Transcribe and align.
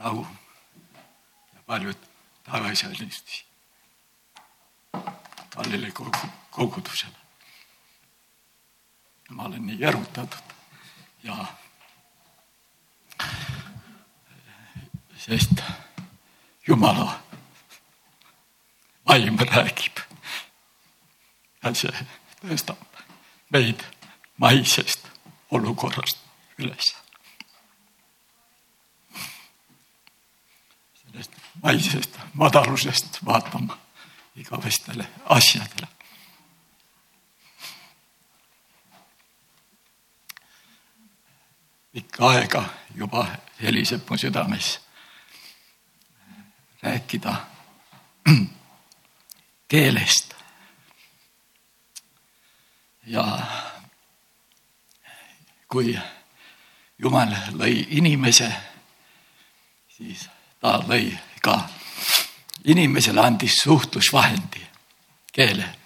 rahu 0.00 0.26
ja 1.54 1.60
paljud 1.66 1.96
tagasialistusi 2.44 3.44
Galilee 5.50 5.92
kogudusele. 6.50 7.20
ma 9.30 9.44
olen 9.44 9.66
nii 9.66 9.84
erutatud 9.84 10.54
ja 11.22 11.46
sest 15.16 15.62
Jumala 16.66 17.20
vaim 19.08 19.38
räägib. 19.38 20.00
ja 21.62 21.74
see 21.74 22.06
tõstab 22.40 23.02
meid 23.52 23.84
maisest 24.38 25.06
olukorrast 25.50 26.18
üles. 26.58 26.94
Sellest 31.10 31.32
maisest 31.62 32.18
madalusest 32.34 33.24
vaatama 33.24 33.78
igavestele 34.36 35.08
asjadele. 35.24 35.88
pikka 41.92 42.28
aega 42.28 42.64
juba 42.94 43.26
heliseb 43.62 44.10
mu 44.10 44.16
südames 44.16 44.80
rääkida 46.82 47.34
keelest. 49.70 50.34
ja 53.06 53.24
kui 55.68 55.98
Jumal 57.00 57.30
lõi 57.56 57.86
inimese, 57.96 58.50
siis 59.88 60.26
ta 60.60 60.78
lõi 60.88 61.10
ka 61.42 61.56
inimesele 62.64 63.20
andis 63.20 63.62
suhtlusvahendi, 63.62 64.66
keele. 65.32 65.76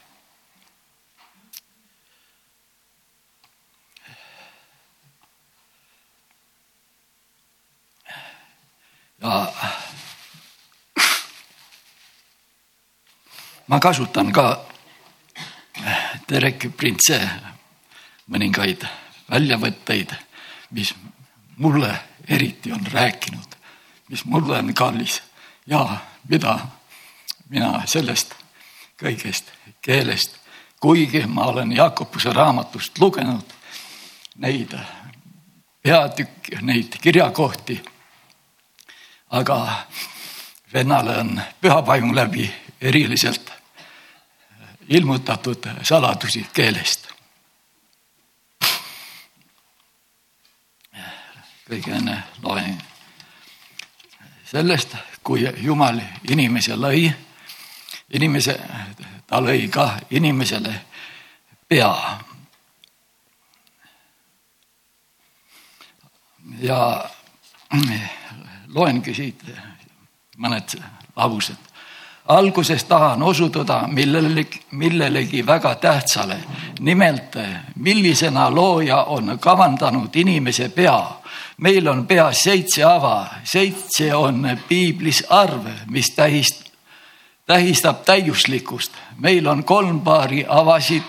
ja 9.25 9.53
ma 13.67 13.81
kasutan 13.81 14.33
ka 14.33 14.45
Derek 16.29 16.67
Printse 16.77 17.17
mõningaid 18.29 18.85
väljavõtteid, 19.31 20.13
mis 20.77 20.93
mulle 21.57 21.93
eriti 22.29 22.73
on 22.73 22.85
rääkinud, 22.93 23.57
mis 24.09 24.25
mulle 24.25 24.59
on 24.59 24.75
kallis 24.75 25.23
ja 25.67 25.97
mida 26.29 26.59
mina 27.49 27.83
sellest 27.87 28.35
kõigest 29.01 29.51
keelest, 29.83 30.37
kuigi 30.81 31.27
ma 31.27 31.47
olen 31.53 31.73
Jakobuse 31.73 32.33
raamatust 32.33 32.99
lugenud 32.99 33.55
neid 34.37 34.75
peatükk, 35.83 36.61
neid 36.61 36.97
kirjakohti. 37.01 37.83
aga 39.31 39.87
vennale 40.73 41.19
on 41.19 41.43
pühapaim 41.61 42.15
läbi 42.15 42.55
eriliselt 42.81 43.53
ilmutatud 44.89 45.67
saladusi 45.83 46.47
keelest. 46.53 47.09
kõige 51.69 51.97
enne 51.97 52.23
loen 52.43 52.94
sellest, 54.55 54.95
kui 55.23 55.43
Jumal 55.57 55.99
inimese 56.31 56.77
lõi, 56.79 57.09
inimese, 58.15 58.55
ta 59.27 59.41
lõi 59.43 59.67
ka 59.71 59.89
inimesele 60.15 60.75
pea. 61.69 61.91
ja 66.61 66.79
loengi 68.69 69.15
siit 69.15 69.43
mõned 70.39 70.77
laused. 71.17 71.59
Alguses 72.29 72.85
tahan 72.85 73.23
osutuda 73.23 73.89
millelegi, 73.89 74.61
millelegi 74.71 75.47
väga 75.47 75.75
tähtsale. 75.75 76.37
nimelt, 76.81 77.37
millisena 77.77 78.55
looja 78.55 79.03
on 79.03 79.39
kavandanud 79.39 80.17
inimese 80.17 80.69
pea 80.69 81.25
meil 81.57 81.89
on 81.89 82.07
peas 82.07 82.43
seitse 82.45 82.85
ava, 82.85 83.27
seitse 83.45 84.15
on 84.15 84.47
piiblis 84.69 85.25
arv, 85.31 85.67
mis 85.91 86.11
tähist, 86.11 86.65
tähistab 87.47 88.05
täiuslikkust. 88.05 88.93
meil 89.19 89.47
on 89.47 89.65
kolm 89.65 90.01
paari 90.01 90.45
avasid, 90.49 91.05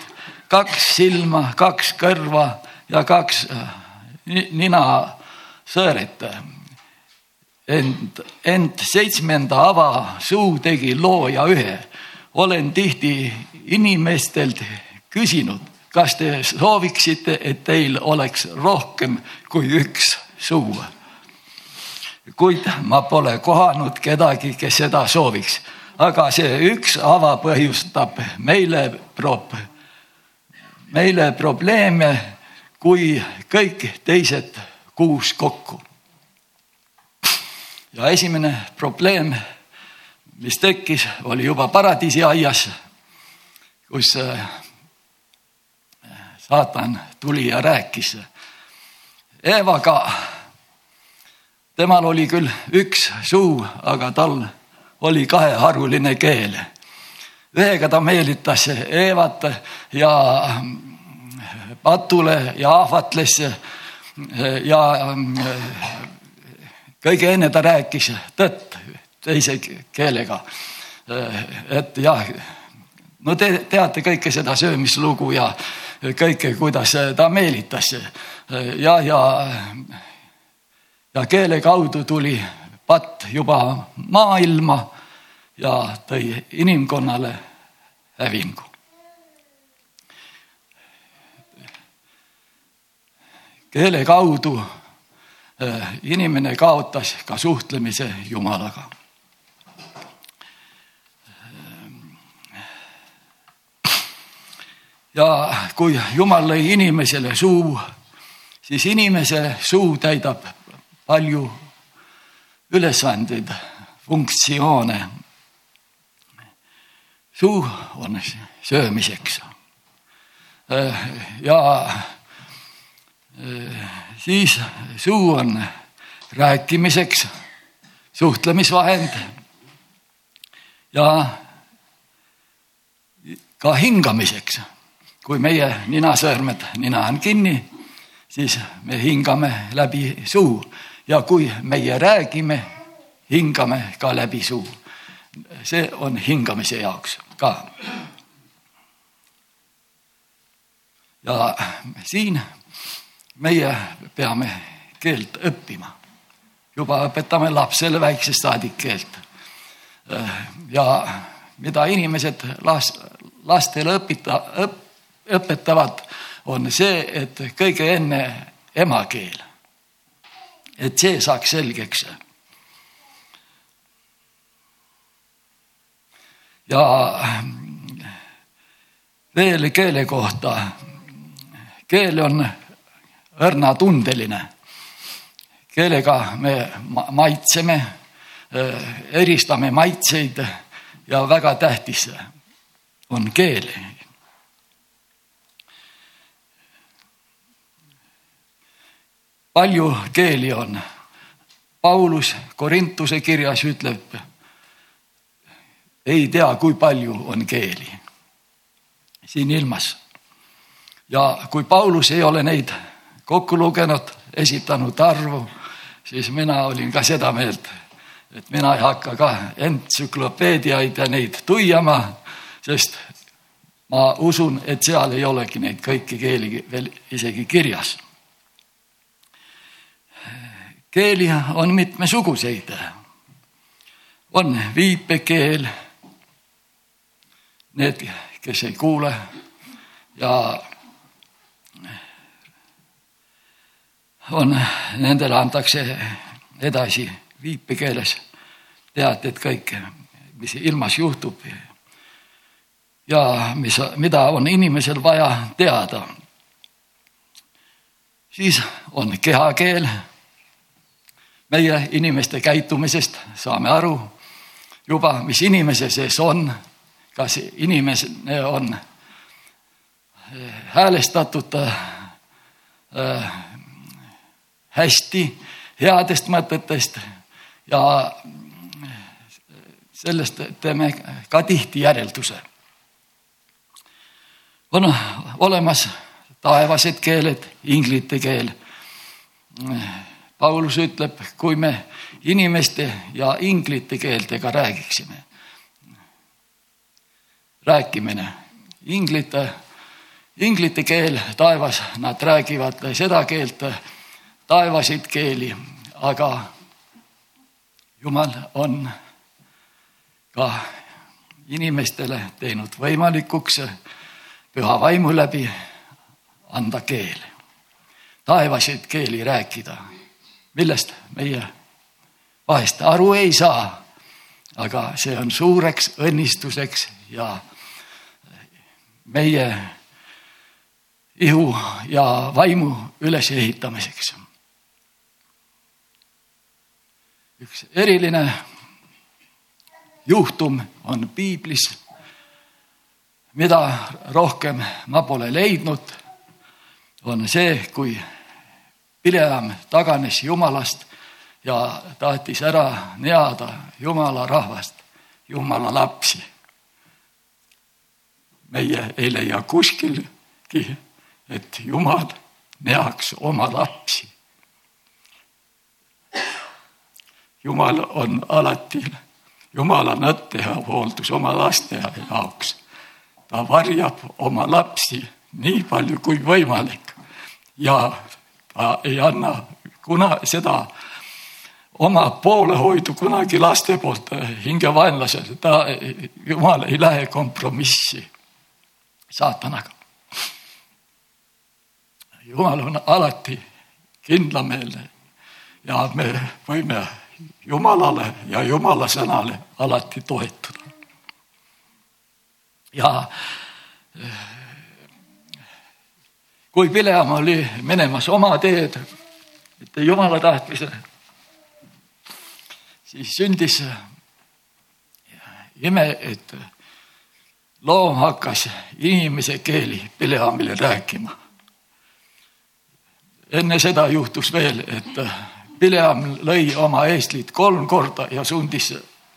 kaks 0.47 0.95
silma, 0.95 1.53
kaks 1.55 1.93
kõrva 1.93 2.49
ja 2.89 3.03
kaks 3.03 3.47
äh, 3.51 3.73
ninasõõret. 4.51 6.25
Ent, 7.67 8.19
ent 8.45 8.79
seitsmenda 8.79 9.59
ava 9.69 10.17
suu 10.19 10.59
tegi 10.59 10.95
looja 10.95 11.47
ühe. 11.47 11.79
olen 12.33 12.73
tihti 12.73 13.33
inimestelt 13.65 14.63
küsinud, 15.09 15.61
kas 15.89 16.15
te 16.15 16.43
sooviksite, 16.43 17.39
et 17.41 17.63
teil 17.63 17.97
oleks 18.01 18.47
rohkem 18.55 19.17
kui 19.49 19.71
üks 19.79 20.17
suu. 20.37 20.75
kuid 22.35 22.67
ma 22.81 23.01
pole 23.01 23.39
kohanud 23.39 23.99
kedagi, 23.99 24.53
kes 24.53 24.77
seda 24.77 25.07
sooviks, 25.07 25.61
aga 25.97 26.31
see 26.31 26.59
üks 26.73 26.97
ava 27.01 27.37
põhjustab 27.37 28.19
meile 28.37 28.91
prob-, 29.15 29.55
meile 30.91 31.31
probleeme 31.31 32.35
kui 32.79 33.15
kõik 33.49 33.87
teised 34.03 34.59
kuus 34.95 35.33
kokku. 35.33 35.81
Ja 37.95 38.09
esimene 38.09 38.57
probleem, 38.75 39.35
mis 40.35 40.57
tekkis, 40.59 41.07
oli 41.23 41.45
juba 41.45 41.67
paradiisiaias, 41.67 42.69
kus 43.91 44.15
äh, 44.15 44.39
saatan 46.37 46.99
tuli 47.19 47.47
ja 47.47 47.61
rääkis 47.61 48.17
Eevaga, 49.43 50.11
temal 51.75 52.05
oli 52.05 52.27
küll 52.27 52.49
üks 52.73 53.11
suu, 53.23 53.65
aga 53.83 54.11
tal 54.11 54.41
oli 55.01 55.27
kaheharuline 55.27 56.15
keel. 56.15 56.55
ühega 57.57 57.89
ta 57.89 57.99
meelitas 58.01 58.67
Eevat 58.89 59.43
ja 59.93 60.11
patule 61.83 62.53
ja 62.57 62.81
ahvatles 62.81 63.39
ja 64.63 64.81
kõige 67.05 67.33
enne 67.33 67.49
ta 67.49 67.61
rääkis 67.61 68.11
tõtt 68.35 68.77
teise 69.21 69.59
keelega. 69.91 70.39
et 71.69 71.97
jah, 71.97 72.27
no 73.19 73.35
te 73.35 73.65
teate 73.69 74.01
kõike 74.01 74.31
seda 74.31 74.55
söömislugu 74.55 75.31
ja 75.31 75.51
kõike, 76.01 76.55
kuidas 76.57 76.95
ta 77.15 77.29
meelitas 77.29 77.93
ja, 78.77 78.99
ja, 79.01 79.19
ja 81.13 81.25
keele 81.25 81.61
kaudu 81.61 82.03
tuli 82.03 82.39
patt 82.87 83.27
juba 83.31 83.89
maailma 83.95 84.79
ja 85.57 85.75
tõi 86.07 86.33
inimkonnale 86.51 87.35
hävingu. 88.17 88.61
keele 93.75 94.05
kaudu 94.05 94.61
inimene 96.03 96.55
kaotas 96.55 97.15
ka 97.25 97.37
suhtlemise 97.37 98.13
Jumalaga. 98.29 98.89
ja 105.15 105.55
kui 105.75 105.99
Jumal 106.15 106.47
lõi 106.47 106.73
inimesele 106.73 107.35
suu 107.35 107.79
siis 108.67 108.85
inimese 108.85 109.55
suu 109.61 109.97
täidab 109.97 110.43
palju 111.05 111.51
ülesandeid, 112.73 113.47
funktsioone. 114.05 115.09
suu 117.33 117.67
on 117.95 118.21
söömiseks. 118.61 119.41
ja 121.41 121.89
siis 124.17 124.59
suu 124.97 125.33
on 125.33 125.63
rääkimiseks, 126.33 127.27
suhtlemisvahend 128.13 129.09
ja 130.93 131.25
ka 133.57 133.73
hingamiseks. 133.73 134.61
kui 135.25 135.39
meie 135.39 135.75
ninasõõrmed, 135.87 136.61
nina 136.77 137.07
on 137.09 137.19
kinni 137.19 137.75
siis 138.35 138.59
me 138.83 139.03
hingame 139.03 139.53
läbi 139.71 140.23
suu 140.25 140.73
ja 141.07 141.21
kui 141.21 141.51
meie 141.61 141.99
räägime, 141.99 142.65
hingame 143.31 143.83
ka 143.99 144.15
läbi 144.15 144.43
suu. 144.43 144.67
see 145.63 145.89
on 145.93 146.17
hingamise 146.17 146.77
jaoks 146.77 147.19
ka. 147.37 147.67
ja 151.23 151.55
siin 152.05 152.41
meie 153.35 153.75
peame 154.15 154.49
keelt 154.99 155.37
õppima. 155.37 155.91
juba 156.75 157.05
õpetame 157.07 157.49
lapsele 157.49 157.99
väiksest 157.99 158.41
saadik 158.41 158.77
keelt. 158.77 159.19
ja 160.69 161.07
mida 161.57 161.85
inimesed 161.85 162.43
last, 162.63 162.99
lastele 163.43 163.95
õpita, 163.99 164.41
õp, 164.63 164.75
õpetavad, 165.31 166.01
on 166.45 166.71
see, 166.71 167.05
et 167.21 167.39
kõige 167.57 167.93
enne 167.95 168.51
emakeel. 168.75 169.37
et 170.77 170.99
see 170.99 171.21
saaks 171.21 171.49
selgeks. 171.49 172.05
ja 176.69 176.83
veel 179.35 179.69
keele 179.71 180.05
kohta. 180.05 180.67
keel 181.87 182.19
on 182.19 182.47
õrnatundeline. 183.39 184.41
keelega 185.75 186.31
me 186.37 186.71
maitseme, 187.11 187.81
eristame 189.11 189.71
maitseid 189.71 190.45
ja 191.07 191.29
väga 191.29 191.55
tähtis 191.55 192.09
on 193.09 193.31
keel. 193.31 193.69
palju 199.53 199.97
keeli 200.13 200.53
on. 200.53 200.81
Paulus 201.81 202.35
Korintuse 202.55 203.21
kirjas 203.21 203.63
ütleb, 203.63 204.15
ei 206.05 206.27
tea, 206.27 206.55
kui 206.55 206.73
palju 206.73 207.13
on 207.27 207.45
keeli 207.45 207.87
siin 209.25 209.51
ilmas. 209.51 209.97
ja 211.09 211.37
kui 211.49 211.63
Paulus 211.63 212.11
ei 212.11 212.23
ole 212.23 212.43
neid 212.43 212.69
kokku 213.25 213.57
lugenud, 213.57 214.11
esitanud 214.33 214.99
arvu, 214.99 215.49
siis 216.03 216.31
mina 216.31 216.63
olin 216.63 216.91
ka 216.91 217.03
seda 217.03 217.31
meelt, 217.31 217.67
et 218.31 218.49
mina 218.49 218.75
ei 218.75 218.81
hakka 218.81 219.15
ka 219.15 219.35
entsüklopeediaid 219.57 220.97
ja 220.97 221.07
neid 221.09 221.41
tuiama, 221.45 221.99
sest 222.61 222.97
ma 223.89 224.13
usun, 224.17 224.61
et 224.65 224.83
seal 224.83 225.17
ei 225.17 225.25
olegi 225.25 225.59
neid 225.59 225.81
kõiki 225.81 226.19
keeli 226.19 226.65
veel 226.71 226.89
isegi 227.11 227.45
kirjas. 227.45 227.97
keeli 230.91 231.29
on 231.53 231.73
mitmesuguseid. 231.73 232.71
on 234.33 234.61
viipekeel, 234.75 235.67
need, 237.73 238.07
kes 238.41 238.63
ei 238.63 238.73
kuule 238.73 239.13
ja 240.15 240.61
on, 244.31 244.61
nendele 244.97 245.35
antakse 245.35 245.97
edasi 246.59 247.11
viipekeeles 247.41 248.17
teated 248.93 249.39
kõik, 249.39 249.75
mis 250.39 250.55
ilmas 250.55 250.97
juhtub. 250.97 251.39
ja 253.07 253.51
mis, 253.55 253.77
mida 253.95 254.21
on 254.21 254.47
inimesel 254.47 255.03
vaja 255.03 255.37
teada. 255.57 256.07
siis 258.29 258.61
on 258.91 259.19
kehakeel. 259.19 259.87
meie 261.49 261.89
inimeste 261.91 262.41
käitumisest 262.41 263.17
saame 263.35 263.69
aru 263.69 264.11
juba, 264.87 265.23
mis 265.23 265.41
inimese 265.41 265.89
sees 265.89 266.19
on. 266.19 266.53
kas 267.15 267.39
inimene 267.53 268.45
on 268.45 268.75
häälestatud 270.65 271.53
äh, 271.53 271.75
hästi 274.75 275.25
headest 275.81 276.27
mõtetest 276.31 276.99
ja 277.71 277.81
sellest 279.91 280.41
teeme 280.61 280.91
ka 281.29 281.43
tihti 281.43 281.79
järelduse. 281.79 282.35
on 284.71 284.95
olemas 285.39 285.89
taevased 286.41 286.99
keeled, 287.01 287.43
inglite 287.63 288.19
keel. 288.19 288.49
Paulus 290.37 290.77
ütleb, 290.77 291.19
kui 291.37 291.55
me 291.55 291.85
inimeste 292.23 292.91
ja 293.13 293.37
inglite 293.39 293.97
keeltega 293.97 294.51
räägiksime. 294.51 295.23
rääkimine, 297.65 298.27
inglite, 298.85 299.49
inglite 300.37 300.83
keel 300.83 301.19
taevas, 301.37 301.81
nad 301.97 302.21
räägivad 302.21 302.93
seda 302.93 303.25
keelt 303.25 303.63
taevasid 304.47 305.07
keeli, 305.07 305.55
aga 306.01 306.41
Jumal 308.01 308.29
on 308.53 308.89
ka 310.31 310.51
inimestele 311.47 312.19
teinud 312.39 312.75
võimalikuks 312.79 313.61
püha 314.53 314.75
vaimu 314.79 315.15
läbi 315.15 315.49
anda 316.53 316.81
keel, 316.81 317.17
taevasid 318.25 318.85
keeli 318.87 319.23
rääkida, 319.23 319.77
millest 320.53 320.93
meie 321.15 321.41
vahest 322.47 322.81
aru 322.81 323.13
ei 323.13 323.33
saa. 323.33 323.81
aga 324.55 324.93
see 324.95 325.17
on 325.19 325.31
suureks 325.31 325.89
õnnistuseks 325.99 326.87
ja 327.09 327.37
meie 329.05 329.57
ihu 331.19 331.55
ja 331.89 332.31
vaimu 332.35 332.75
ülesehitamiseks 333.01 334.13
üks 337.45 337.65
eriline 337.75 338.33
juhtum 340.05 340.61
on 340.83 341.09
piiblis, 341.15 341.77
mida 343.33 343.77
rohkem 344.13 344.63
ma 344.87 345.01
pole 345.01 345.33
leidnud, 345.33 345.91
on 347.03 347.27
see, 347.29 347.67
kui 347.73 347.93
Pileam 349.01 349.51
taganes 349.69 350.23
Jumalast 350.23 350.87
ja 351.43 351.83
tahtis 351.99 352.41
ära 352.41 352.97
neada 352.97 353.49
Jumala 353.79 354.25
rahvast, 354.25 354.73
Jumala 355.27 355.73
lapsi. 355.73 356.23
meie 358.49 358.93
ei 358.97 359.13
leia 359.13 359.41
kuskilgi, 359.41 360.77
et 361.29 361.61
Jumal 361.65 362.09
neaks 362.63 363.13
oma 363.19 363.53
lapsi 363.53 364.14
Jumal 367.45 367.85
on 367.89 368.21
alati 368.29 368.81
Jumala 369.53 369.93
nõtte 369.95 370.41
ja 370.41 370.55
hooldus 370.67 371.11
oma 371.11 371.31
laste 371.37 371.77
jaoks. 372.09 372.55
ta 373.27 373.45
varjab 373.49 373.99
oma 374.17 374.43
lapsi 374.51 374.99
nii 375.37 375.63
palju 375.69 375.99
kui 375.99 376.17
võimalik 376.25 376.91
ja 377.57 377.91
ta 378.53 378.79
ei 378.83 378.99
anna 378.99 379.43
kuna 379.85 380.17
seda 380.23 380.65
oma 381.79 382.09
poolehoidu 382.09 382.93
kunagi 382.93 383.39
laste 383.39 383.77
poolt 383.77 384.09
hingevaenlasele, 384.45 385.35
ta, 385.35 385.65
Jumal 386.25 386.63
ei 386.63 386.79
lähe 386.81 387.05
kompromissi 387.05 388.11
saatanaga. 389.11 389.69
Jumal 392.25 392.59
on 392.59 392.81
alati 392.87 393.39
kindlameelne 394.01 394.89
ja 395.63 395.89
me 395.93 396.13
võime 396.47 396.87
Jumalale 397.45 398.13
ja 398.27 398.43
Jumala 398.43 398.87
sõnale 398.87 399.37
alati 399.59 400.01
toetuda. 400.01 400.59
ja 402.73 403.09
eh, 404.03 404.11
kui 406.51 406.69
Pileam 406.69 407.11
oli 407.11 407.47
minemas 407.61 408.09
oma 408.09 408.37
teed, 408.37 408.79
mitte 409.59 409.81
Jumala 409.81 410.19
tahtmisele, 410.19 410.75
siis 412.83 413.15
sündis 413.15 413.63
ime, 415.61 415.97
et 416.01 416.35
loom 417.61 417.95
hakkas 417.95 418.49
inimese 418.77 419.37
keeli 419.39 419.91
Pileamile 419.97 420.55
rääkima. 420.55 421.17
enne 423.31 423.59
seda 423.59 423.87
juhtus 423.87 424.33
veel, 424.33 424.59
et 424.59 425.07
Pileam 425.59 426.03
lõi 426.21 426.55
oma 426.55 426.85
eestlid 426.85 427.31
kolm 427.31 427.67
korda 427.67 428.07
ja 428.11 428.23
sundis 428.23 428.73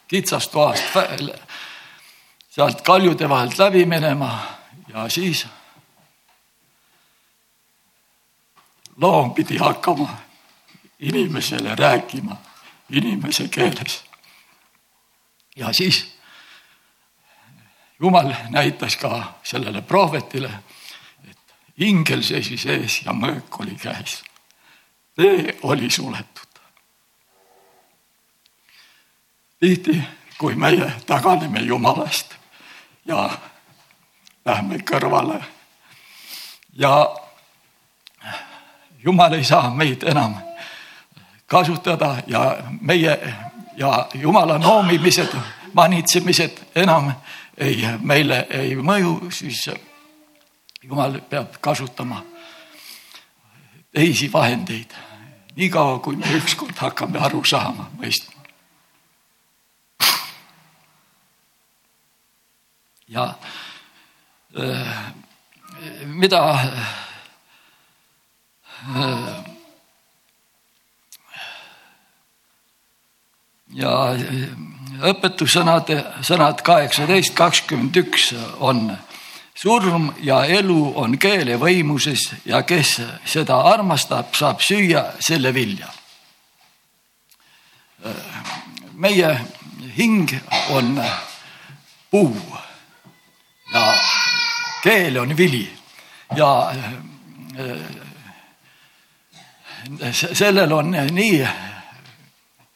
kitsast 0.09 0.53
toast 0.53 0.97
sealt 2.51 2.83
kaljude 2.83 3.29
vahelt 3.29 3.59
läbi 3.59 3.85
minema 3.87 4.31
ja 4.89 5.09
siis 5.09 5.47
loom 8.97 9.35
pidi 9.35 9.57
hakkama 9.57 10.09
inimesele 10.99 11.75
rääkima 11.75 12.37
inimese 12.91 13.49
keeles. 13.49 14.05
ja 15.57 15.73
siis 15.73 16.19
Jumal 18.01 18.35
näitas 18.49 18.97
ka 18.97 19.35
sellele 19.43 19.83
prohvetile, 19.83 20.51
et 21.31 21.55
ingel 21.77 22.23
seisis 22.23 22.67
ees 22.67 23.01
ja 23.05 23.13
mõõk 23.13 23.59
oli 23.59 23.75
käes. 23.75 24.23
Tee 25.19 25.59
oli 25.63 25.91
suletud. 25.91 26.49
tihti, 29.61 30.03
kui 30.39 30.55
meie 30.55 30.93
taganeme 31.07 31.61
Jumalast 31.61 32.35
ja 33.05 33.31
lähme 34.45 34.79
kõrvale 34.79 35.43
ja 36.73 37.17
Jumal 39.05 39.33
ei 39.33 39.45
saa 39.45 39.75
meid 39.75 40.03
enam 40.03 40.35
kasutada 41.47 42.23
ja 42.27 42.57
meie 42.81 43.35
ja 43.77 44.07
Jumala 44.15 44.59
noomimised, 44.59 45.35
manitsemised 45.73 46.63
enam 46.75 47.13
ei, 47.57 47.83
meile 48.03 48.47
ei 48.51 48.77
mõju, 48.77 49.31
siis 49.31 49.71
Jumal 50.83 51.21
peab 51.31 51.59
kasutama 51.61 52.23
teisi 53.93 54.33
vahendeid. 54.33 55.08
Niikaua, 55.59 55.99
kui 56.03 56.17
me 56.17 56.35
ükskord 56.39 56.77
hakkame 56.79 57.19
aru 57.19 57.43
saama, 57.45 57.91
mõistma. 58.01 58.37
ja 63.09 63.23
äh, 64.53 64.97
mida 66.05 66.41
äh, 66.55 66.99
ja 73.75 73.93
õpetussõnad, 75.09 75.91
sõnad 76.27 76.63
kaheksateist, 76.67 77.35
kakskümmend 77.39 77.97
üks 78.03 78.31
on 78.61 78.91
surm 79.63 80.13
ja 80.23 80.45
elu 80.45 80.93
on 80.97 81.17
keele 81.19 81.57
võimuses 81.59 82.29
ja 82.47 82.63
kes 82.63 83.01
seda 83.27 83.57
armastab, 83.73 84.31
saab 84.35 84.63
süüa 84.63 85.05
selle 85.21 85.55
vilja. 85.55 85.89
meie 88.95 89.31
hing 89.97 90.31
on 90.71 91.03
puu 92.11 92.37
ja 93.73 93.83
keel 94.83 95.19
on 95.19 95.37
vili 95.37 95.67
ja 96.37 96.73
sellel 100.13 100.73
on 100.73 100.91
nii 101.11 101.47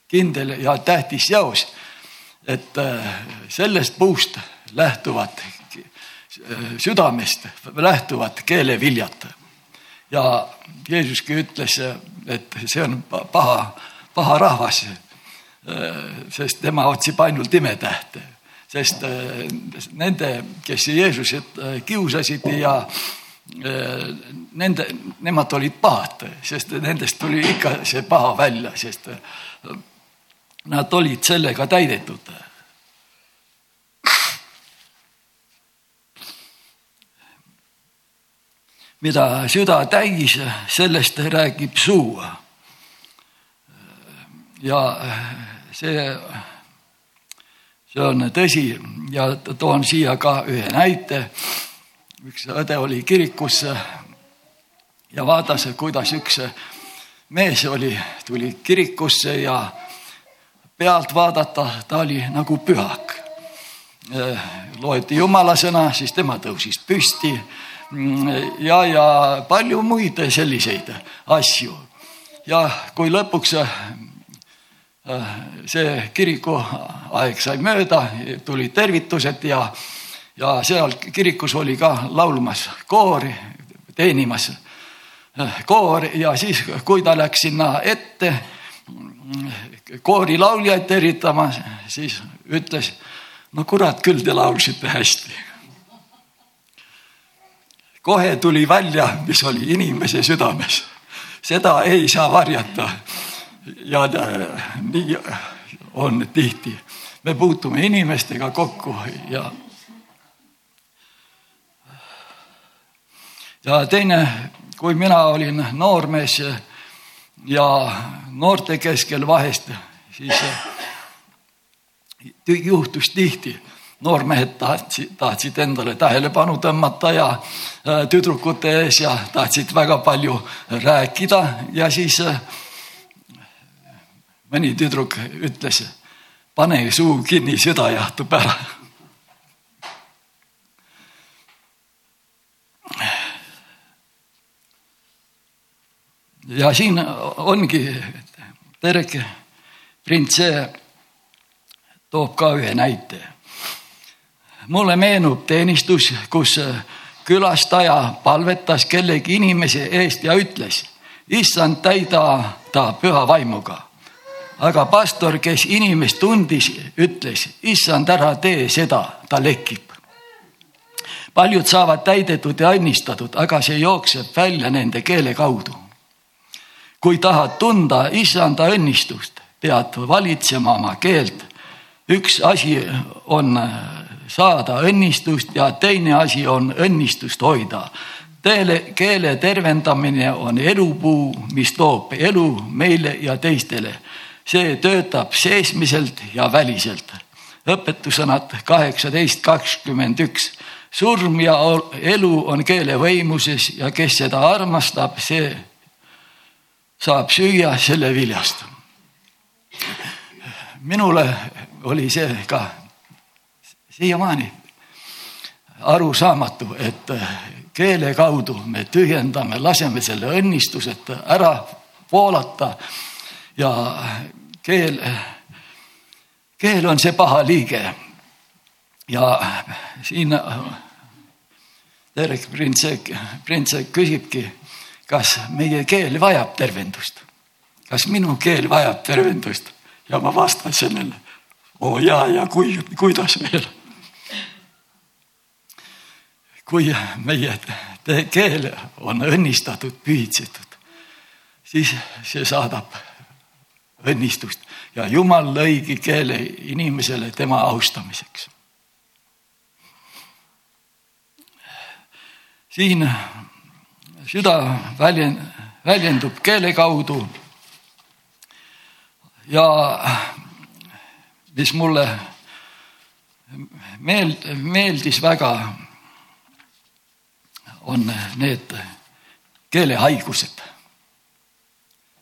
kindel 0.08 0.56
ja 0.60 0.78
tähtis 0.78 1.26
seos, 1.26 1.66
et 2.46 2.78
äh, 2.78 3.14
sellest 3.48 3.98
puust 3.98 4.38
lähtuvad, 4.72 5.38
äh, 5.38 5.61
südamest 6.78 7.46
lähtuvad 7.76 8.42
keeleviljad. 8.46 9.26
ja 10.10 10.48
Jeesuski 10.88 11.34
ütles, 11.34 11.78
et 12.26 12.54
see 12.66 12.82
on 12.82 13.02
paha, 13.32 13.76
paha 14.14 14.38
rahvas, 14.38 14.84
sest 16.30 16.60
tema 16.60 16.86
otsib 16.90 17.20
ainult 17.20 17.54
imetähte, 17.54 18.20
sest 18.68 19.04
nende, 19.92 20.44
kes 20.64 20.88
Jeesuset 20.88 21.58
kiusasid 21.86 22.44
ja 22.58 22.86
nende, 24.52 24.86
nemad 25.20 25.52
olid 25.52 25.80
pahad, 25.80 26.26
sest 26.42 26.76
nendest 26.80 27.18
tuli 27.18 27.40
ikka 27.40 27.78
see 27.84 28.02
paha 28.02 28.36
välja, 28.38 28.72
sest 28.74 29.08
nad 30.64 30.92
olid 30.92 31.24
sellega 31.24 31.66
täidetud. 31.66 32.32
Mida 39.02 39.48
süda 39.48 39.86
täis, 39.90 40.38
sellest 40.68 41.18
räägib 41.18 41.76
suu. 41.76 42.22
ja 44.62 44.80
see, 45.72 46.04
see 47.90 48.02
on 48.02 48.28
tõsi 48.30 48.78
ja 49.10 49.26
toon 49.58 49.84
siia 49.84 50.16
ka 50.16 50.44
ühe 50.46 50.68
näite. 50.70 51.30
üks 52.22 52.46
õde 52.46 52.78
oli 52.78 53.02
kirikus 53.02 53.64
ja 55.12 55.26
vaatas, 55.26 55.66
kuidas 55.76 56.12
üks 56.12 56.38
mees 57.28 57.64
oli, 57.64 57.98
tuli 58.26 58.60
kirikusse 58.62 59.34
ja 59.40 59.72
pealt 60.78 61.14
vaadata, 61.14 61.66
ta 61.88 61.98
oli 61.98 62.22
nagu 62.30 62.58
pühak. 62.58 63.18
Äh, 64.14 64.38
loeti 64.78 65.16
jumala 65.16 65.56
sõna, 65.56 65.92
siis 65.92 66.12
tema 66.12 66.38
tõusis 66.38 66.78
püsti 66.86 67.34
ja, 68.58 68.84
ja 68.86 69.06
palju 69.48 69.82
muid 69.82 70.20
selliseid 70.28 70.92
asju. 71.26 71.76
ja 72.46 72.70
kui 72.94 73.10
lõpuks 73.10 73.54
äh, 73.60 73.68
see 75.66 76.10
kiriku 76.14 76.56
aeg 77.12 77.40
sai 77.40 77.58
mööda, 77.58 78.06
tulid 78.44 78.72
tervitused 78.74 79.44
ja, 79.44 79.66
ja 80.36 80.62
seal 80.64 80.96
kirikus 81.12 81.54
oli 81.54 81.76
ka 81.76 82.08
laulmas 82.10 82.68
koor, 82.86 83.26
teenimas 83.94 84.50
äh, 85.38 85.62
koor 85.66 86.08
ja 86.14 86.36
siis, 86.36 86.64
kui 86.84 87.02
ta 87.02 87.16
läks 87.18 87.46
sinna 87.46 87.80
ette 87.82 88.34
koorilauljaid 90.02 90.84
tervitama, 90.86 91.50
siis 91.88 92.22
ütles, 92.50 92.92
no 93.52 93.64
kurat, 93.64 94.00
küll 94.02 94.22
te 94.24 94.34
laulsite 94.34 94.88
hästi. 94.88 95.51
Kohe 98.02 98.36
tuli 98.36 98.68
välja, 98.68 99.08
mis 99.26 99.44
oli 99.44 99.60
inimese 99.72 100.22
südames, 100.22 100.84
seda 101.42 101.82
ei 101.82 102.08
saa 102.08 102.32
varjata. 102.32 102.90
ja 103.84 104.00
nii 104.92 105.18
on 105.94 106.28
tihti, 106.32 106.80
me 107.22 107.34
puutume 107.34 107.86
inimestega 107.86 108.50
kokku 108.50 108.96
ja. 109.28 109.52
ja 113.64 113.86
teine, 113.86 114.28
kui 114.76 114.94
mina 114.94 115.22
olin 115.24 115.66
noormees 115.72 116.42
ja 117.46 117.92
noorte 118.30 118.78
keskel 118.78 119.26
vahest 119.26 119.70
siis 120.12 120.34
juhtus 122.46 123.10
tihti, 123.10 123.62
noormehed 124.02 124.56
tahtsid, 124.58 125.14
tahtsid 125.18 125.58
endale 125.62 125.94
tähelepanu 125.94 126.58
tõmmata 126.62 127.12
ja 127.14 127.28
äh, 127.30 128.04
tüdrukute 128.10 128.74
ees 128.82 129.00
ja 129.00 129.16
tahtsid 129.32 129.74
väga 129.74 129.98
palju 130.02 130.36
rääkida 130.82 131.42
ja 131.72 131.90
siis 131.90 132.20
äh, 132.20 132.40
mõni 134.52 134.74
tüdruk 134.78 135.16
ütles, 135.40 135.84
pane 136.54 136.84
suu 136.90 137.22
kinni, 137.26 137.58
süda 137.58 137.90
jahtub 137.94 138.32
ära 138.32 138.56
ja 146.48 146.74
siin 146.74 146.98
ongi 147.36 147.86
Terek 148.80 149.16
Printse 150.04 150.72
toob 152.10 152.34
ka 152.36 152.52
ühe 152.58 152.74
näite. 152.74 153.20
Mulle 154.68 154.96
meenub 154.96 155.46
teenistus, 155.46 156.14
kus 156.30 156.60
külastaja 157.24 158.14
palvetas 158.24 158.86
kellegi 158.86 159.34
inimese 159.34 159.88
eest 159.90 160.24
ja 160.24 160.34
ütles, 160.34 160.84
issand, 161.28 161.82
täida 161.82 162.42
ta 162.72 162.92
püha 162.92 163.26
vaimuga. 163.28 163.82
aga 164.58 164.86
pastor, 164.86 165.38
kes 165.38 165.64
inimest 165.68 166.18
tundis, 166.18 166.72
ütles, 166.98 167.48
issand, 167.62 168.08
ära 168.08 168.36
tee 168.36 168.68
seda, 168.68 169.04
ta 169.28 169.42
lekib. 169.42 169.92
paljud 171.34 171.66
saavad 171.66 172.02
täidetud 172.04 172.60
ja 172.60 172.70
õnnistatud, 172.70 173.36
aga 173.36 173.62
see 173.62 173.78
jookseb 173.78 174.36
välja 174.36 174.70
nende 174.70 175.02
keele 175.02 175.34
kaudu 175.34 175.82
kui 177.02 177.18
tahad 177.18 177.58
tunda 177.58 178.06
issanda 178.14 178.68
õnnistust, 178.70 179.40
pead 179.60 179.96
valitsema 180.08 180.76
oma 180.78 180.94
keelt. 180.96 181.44
üks 182.08 182.40
asi 182.44 182.78
on 183.26 183.58
saada 184.32 184.80
õnnistust 184.86 185.52
ja 185.54 185.70
teine 185.80 186.14
asi 186.14 186.46
on 186.46 186.72
õnnistust 186.72 187.42
hoida. 187.42 187.86
Teele, 188.42 188.78
keele 188.98 189.36
tervendamine 189.36 190.32
on 190.32 190.58
elupuu, 190.58 191.30
mis 191.54 191.72
toob 191.76 192.14
elu 192.18 192.46
meile 192.68 193.16
ja 193.20 193.36
teistele. 193.36 193.94
see 194.44 194.76
töötab 194.76 195.32
seesmiselt 195.32 196.22
ja 196.34 196.52
väliselt. 196.52 197.12
õpetussõnad 197.66 198.50
kaheksateist, 198.64 199.40
kakskümmend 199.40 200.20
üks 200.20 200.52
surm 200.90 201.40
ja 201.40 201.54
elu 202.00 202.48
on 202.48 202.64
keele 202.64 202.96
võimuses 202.98 203.76
ja 203.76 203.90
kes 203.90 204.16
seda 204.16 204.40
armastab, 204.40 205.18
see 205.18 205.56
saab 206.98 207.30
süüa 207.30 207.78
selle 207.78 208.14
viljast. 208.14 208.64
minule 210.80 211.34
oli 211.84 212.10
see 212.10 212.36
ka 212.46 212.81
siiamaani 213.92 214.52
arusaamatu, 215.80 216.76
et 216.78 217.12
keele 217.74 218.14
kaudu 218.14 218.54
me 218.66 218.84
tühjendame, 218.84 219.58
laseme 219.58 220.00
selle 220.00 220.30
õnnistuseta 220.38 221.22
ära 221.26 221.52
voolata 222.12 222.72
ja 223.56 223.72
keel, 224.62 224.98
keel 226.58 226.86
on 226.86 226.98
see 226.98 227.12
paha 227.12 227.42
liige. 227.46 227.94
ja 229.08 229.40
siin 230.02 230.30
Derek 232.16 232.50
Printsek, 232.50 233.10
Printsek 233.44 233.92
küsibki, 233.92 234.46
kas 235.06 235.38
meie 235.50 235.84
keel 235.84 236.20
vajab 236.20 236.56
tervendust, 236.56 237.20
kas 237.88 238.06
minu 238.06 238.36
keel 238.36 238.68
vajab 238.70 239.02
tervendust 239.02 239.72
ja 240.08 240.20
ma 240.20 240.34
vastan 240.34 240.72
sellele, 240.72 241.14
oo 241.80 241.98
jaa 241.98 242.26
ja 242.26 242.46
kui, 242.46 242.78
kuidas 242.96 243.38
veel 243.42 243.66
kui 246.72 246.88
meie 247.20 247.52
keel 248.32 248.70
on 249.04 249.20
õnnistatud, 249.26 249.98
pühitsetud, 250.04 250.78
siis 251.68 251.92
see 252.24 252.46
saadab 252.48 252.94
õnnistust 254.08 254.64
ja 254.96 255.04
Jumal 255.12 255.52
lõigi 255.52 255.98
keele 256.00 256.38
inimesele 256.72 257.30
tema 257.36 257.60
austamiseks. 257.68 258.48
siin 262.72 263.04
süda 264.24 264.54
väljend, 264.98 265.40
väljendub 265.84 266.38
keele 266.42 266.72
kaudu. 266.72 267.28
ja 269.46 269.68
mis 271.56 271.74
mulle 271.74 272.08
meeld-, 274.00 274.54
meeldis 274.56 275.22
väga 275.22 275.52
on 277.82 278.12
need 278.36 278.74
keelehaigused, 279.70 280.62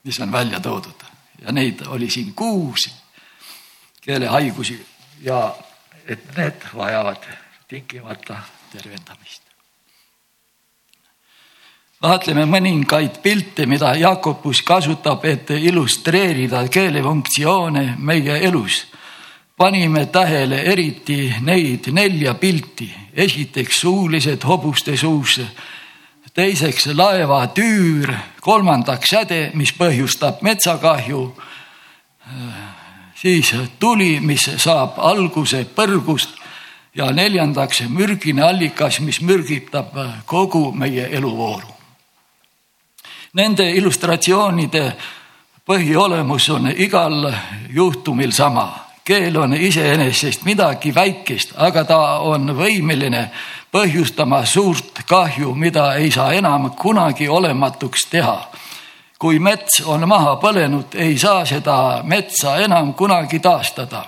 mis 0.05 0.21
on 0.21 0.33
välja 0.33 0.61
toodud 0.61 1.05
ja 1.41 1.53
neid 1.53 1.87
oli 1.87 2.11
siin 2.11 2.35
kuus 2.35 2.91
keelehaigusi 4.01 4.87
ja 5.21 5.55
et 6.07 6.37
need 6.37 6.65
vajavad 6.77 7.25
tingimata 7.69 8.41
tervendamist. 8.73 9.43
vaatleme 12.03 12.47
mõningaid 12.49 13.21
pilte, 13.23 13.67
mida 13.67 13.95
Jakobus 13.95 14.63
kasutab, 14.63 15.25
et 15.25 15.51
illustreerida 15.51 16.69
keelefunktsioone 16.69 17.95
meie 17.99 18.39
elus 18.49 18.87
panime 19.61 20.07
tähele 20.07 20.63
eriti 20.63 21.35
neid 21.41 21.91
nelja 21.93 22.35
pilti. 22.35 22.95
esiteks 23.15 23.81
suulised 23.81 24.45
hobuste 24.45 24.97
suus, 24.97 25.41
teiseks 26.35 26.87
laeva 26.87 27.47
tüür, 27.47 28.15
kolmandaks 28.41 29.09
säde, 29.09 29.51
mis 29.55 29.75
põhjustab 29.77 30.41
metsakahju, 30.41 31.37
siis 33.15 33.55
tuli, 33.79 34.21
mis 34.21 34.49
saab 34.57 34.97
alguse 34.97 35.67
põrgust 35.77 36.41
ja 36.95 37.13
neljandaks 37.13 37.83
mürgine 37.89 38.43
allikas, 38.43 39.01
mis 39.01 39.21
mürgitab 39.21 39.93
kogu 40.25 40.71
meie 40.73 41.11
eluvooru. 41.13 41.75
Nende 43.35 43.73
illustratsioonide 43.77 44.93
põhiolemus 45.67 46.49
on 46.49 46.73
igal 46.73 47.35
juhtumil 47.69 48.33
sama 48.33 48.90
keel 49.05 49.37
on 49.37 49.55
iseenesest 49.55 50.45
midagi 50.45 50.95
väikest, 50.95 51.53
aga 51.57 51.85
ta 51.85 51.99
on 52.27 52.53
võimeline 52.57 53.29
põhjustama 53.73 54.45
suurt 54.47 55.03
kahju, 55.09 55.55
mida 55.55 55.95
ei 55.95 56.11
saa 56.11 56.33
enam 56.33 56.71
kunagi 56.71 57.29
olematuks 57.29 58.07
teha. 58.11 58.51
kui 59.21 59.39
mets 59.39 59.83
on 59.85 60.09
maha 60.09 60.39
põlenud, 60.41 60.95
ei 60.97 61.19
saa 61.19 61.45
seda 61.45 62.01
metsa 62.05 62.57
enam 62.57 62.95
kunagi 62.95 63.39
taastada. 63.39 64.05